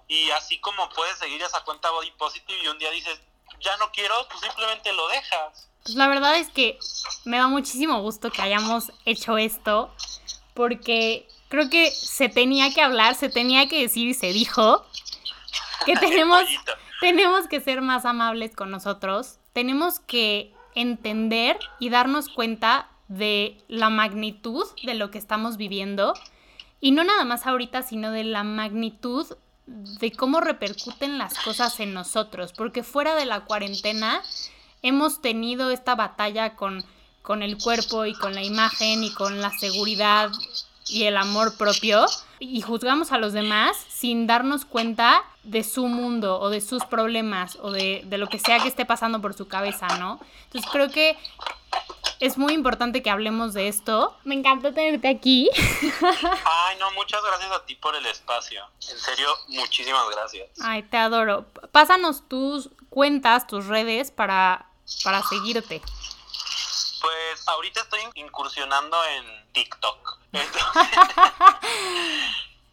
y 0.08 0.30
así 0.32 0.60
como 0.62 0.88
puedes 0.89 1.17
seguir 1.17 1.41
esa 1.41 1.63
cuenta 1.63 1.89
body 1.89 2.12
positive 2.12 2.63
y 2.63 2.67
un 2.67 2.78
día 2.78 2.91
dices, 2.91 3.19
ya 3.60 3.75
no 3.78 3.91
quiero, 3.91 4.28
pues 4.30 4.41
simplemente 4.41 4.93
lo 4.93 5.08
dejas. 5.08 5.69
Pues 5.86 5.95
la 5.95 6.08
verdad 6.08 6.36
es 6.39 6.50
que 6.50 6.80
me 7.26 7.38
da 7.38 7.48
muchísimo 7.48 8.02
gusto 8.02 8.32
que 8.32 8.41
hayamos 8.41 8.91
hecho 9.06 9.38
esto, 9.38 9.93
porque 10.56 11.28
creo 11.48 11.69
que 11.69 11.91
se 11.91 12.28
tenía 12.28 12.74
que 12.74 12.82
hablar, 12.82 13.13
se 13.13 13.30
tenía 13.30 13.67
que 13.67 13.82
decir 13.82 14.08
y 14.08 14.15
se 14.15 14.34
dijo 14.34 14.84
que 15.86 15.93
tenemos, 16.00 16.43
tenemos 17.02 17.48
que 17.48 17.62
ser 17.62 17.84
más 17.84 18.04
amables 18.06 18.56
con 18.56 18.71
nosotros, 18.71 19.38
tenemos 19.54 20.00
que 20.00 20.52
entender 20.74 21.60
y 21.78 21.89
darnos 21.89 22.30
cuenta 22.30 22.89
de 23.08 23.56
la 23.67 23.91
magnitud 23.91 24.65
de 24.82 24.95
lo 24.95 25.12
que 25.12 25.19
estamos 25.19 25.56
viviendo, 25.56 26.15
y 26.82 26.93
no 26.93 27.04
nada 27.04 27.26
más 27.26 27.45
ahorita, 27.45 27.84
sino 27.84 28.10
de 28.10 28.24
la 28.24 28.43
magnitud 28.43 29.28
de 29.67 30.12
cómo 30.12 30.41
repercuten 30.41 31.19
las 31.19 31.38
cosas 31.38 31.80
en 31.80 31.93
nosotros, 31.93 32.54
porque 32.54 32.82
fuera 32.82 33.13
de 33.13 33.26
la 33.26 33.41
cuarentena 33.41 34.24
hemos 34.88 35.21
tenido 35.21 35.71
esta 35.71 35.95
batalla 35.95 36.56
con, 36.56 36.86
con 37.21 37.41
el 37.41 37.58
cuerpo 37.58 38.06
y 38.06 38.13
con 38.13 38.36
la 38.36 38.43
imagen 38.43 39.04
y 39.04 39.12
con 39.13 39.41
la 39.41 39.52
seguridad 39.52 40.32
y 40.88 41.04
el 41.06 41.17
amor 41.17 41.58
propio 41.58 42.06
y 42.39 42.62
juzgamos 42.62 43.12
a 43.12 43.17
los 43.17 43.34
demás 43.34 43.76
sin 43.89 44.28
darnos 44.28 44.65
cuenta 44.65 45.24
de 45.43 45.63
su 45.63 45.88
mundo 45.88 46.39
o 46.39 46.50
de 46.50 46.62
sus 46.62 46.86
problemas 46.86 47.58
o 47.62 47.71
de, 47.71 48.04
de, 48.06 48.17
lo 48.19 48.28
que 48.28 48.38
sea 48.38 48.60
que 48.60 48.67
esté 48.67 48.86
pasando 48.86 49.21
por 49.21 49.34
su 49.34 49.48
cabeza, 49.48 49.88
¿no? 49.98 50.19
Entonces 50.45 50.69
creo 50.71 50.91
que 50.91 51.17
es 52.19 52.38
muy 52.38 52.54
importante 52.54 53.02
que 53.02 53.10
hablemos 53.10 53.54
de 53.54 53.67
esto. 53.67 54.15
Me 54.24 54.36
encanta 54.36 54.71
tenerte 54.74 55.08
aquí. 55.08 55.50
Ay, 56.02 56.78
no, 56.80 56.91
muchas 56.91 57.21
gracias 57.24 57.52
a 57.52 57.65
ti 57.65 57.76
por 57.76 57.95
el 57.95 58.06
espacio. 58.06 58.63
En 58.89 58.98
serio, 58.98 59.28
muchísimas 59.48 60.08
gracias. 60.12 60.50
Ay, 60.62 60.84
te 60.84 60.98
adoro. 60.98 61.45
Pásanos 61.71 62.28
tus 62.28 62.69
cuentas, 62.89 63.48
tus 63.48 63.65
redes 63.65 64.12
para 64.12 64.67
para 65.04 65.21
seguirte? 65.24 65.82
Pues 67.02 67.48
ahorita 67.48 67.82
estoy 67.82 68.02
incursionando 68.15 68.98
en 69.06 69.52
TikTok. 69.54 70.19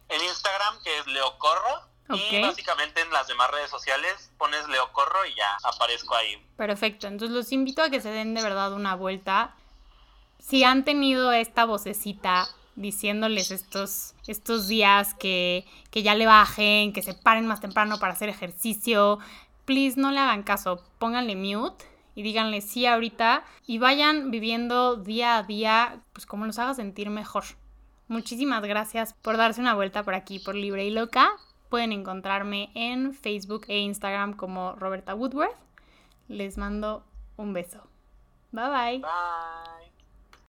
en 0.09 0.23
Instagram, 0.23 0.83
que 0.83 0.99
es 0.99 1.07
Leocorro. 1.07 1.93
Y 2.09 2.43
básicamente 2.43 3.01
en 3.01 3.11
las 3.11 3.27
demás 3.27 3.51
redes 3.51 3.71
sociales 3.71 4.31
pones 4.37 4.69
Leocorro 4.69 5.25
y 5.25 5.35
ya 5.35 5.57
aparezco 5.63 6.15
ahí. 6.15 6.37
Perfecto. 6.57 7.07
Entonces 7.07 7.35
los 7.35 7.53
invito 7.53 7.83
a 7.83 7.89
que 7.89 8.01
se 8.01 8.11
den 8.11 8.35
de 8.35 8.43
verdad 8.43 8.73
una 8.73 8.95
vuelta. 8.95 9.55
Si 10.39 10.65
han 10.65 10.85
tenido 10.85 11.33
esta 11.33 11.65
vocecita 11.65 12.49
diciéndoles 12.75 13.51
estos, 13.51 14.15
estos 14.27 14.67
días 14.69 15.15
que, 15.15 15.67
que 15.91 16.03
ya 16.03 16.15
le 16.15 16.27
bajen, 16.27 16.93
que 16.93 17.03
se 17.03 17.15
paren 17.15 17.47
más 17.47 17.61
temprano 17.61 17.99
para 17.99 18.13
hacer 18.13 18.29
ejercicio, 18.29 19.19
please 19.65 19.99
no 19.99 20.11
le 20.11 20.19
hagan 20.21 20.43
caso, 20.43 20.83
pónganle 20.99 21.37
mute 21.37 21.92
y 22.15 22.23
díganle 22.23 22.61
sí 22.61 22.87
ahorita 22.87 23.45
y 23.67 23.79
vayan 23.79 24.31
viviendo 24.31 24.97
día 24.97 25.39
a 25.39 25.43
día, 25.43 26.01
pues 26.13 26.27
como 26.27 26.47
los 26.47 26.59
haga 26.59 26.75
sentir 26.75 27.11
mejor. 27.11 27.45
Muchísimas 28.09 28.63
gracias 28.63 29.15
por 29.15 29.37
darse 29.37 29.61
una 29.61 29.75
vuelta 29.75 30.03
por 30.03 30.15
aquí 30.15 30.39
por 30.39 30.55
Libre 30.55 30.85
y 30.85 30.91
Loca. 30.91 31.31
Pueden 31.69 31.93
encontrarme 31.93 32.71
en 32.75 33.15
Facebook 33.15 33.65
e 33.69 33.79
Instagram 33.79 34.35
como 34.35 34.75
Roberta 34.75 35.15
Woodworth. 35.15 35.57
Les 36.29 36.59
mando 36.59 37.05
un 37.37 37.53
beso. 37.53 37.87
Bye 38.53 38.69
bye. 38.69 38.99
Bye. 38.99 39.92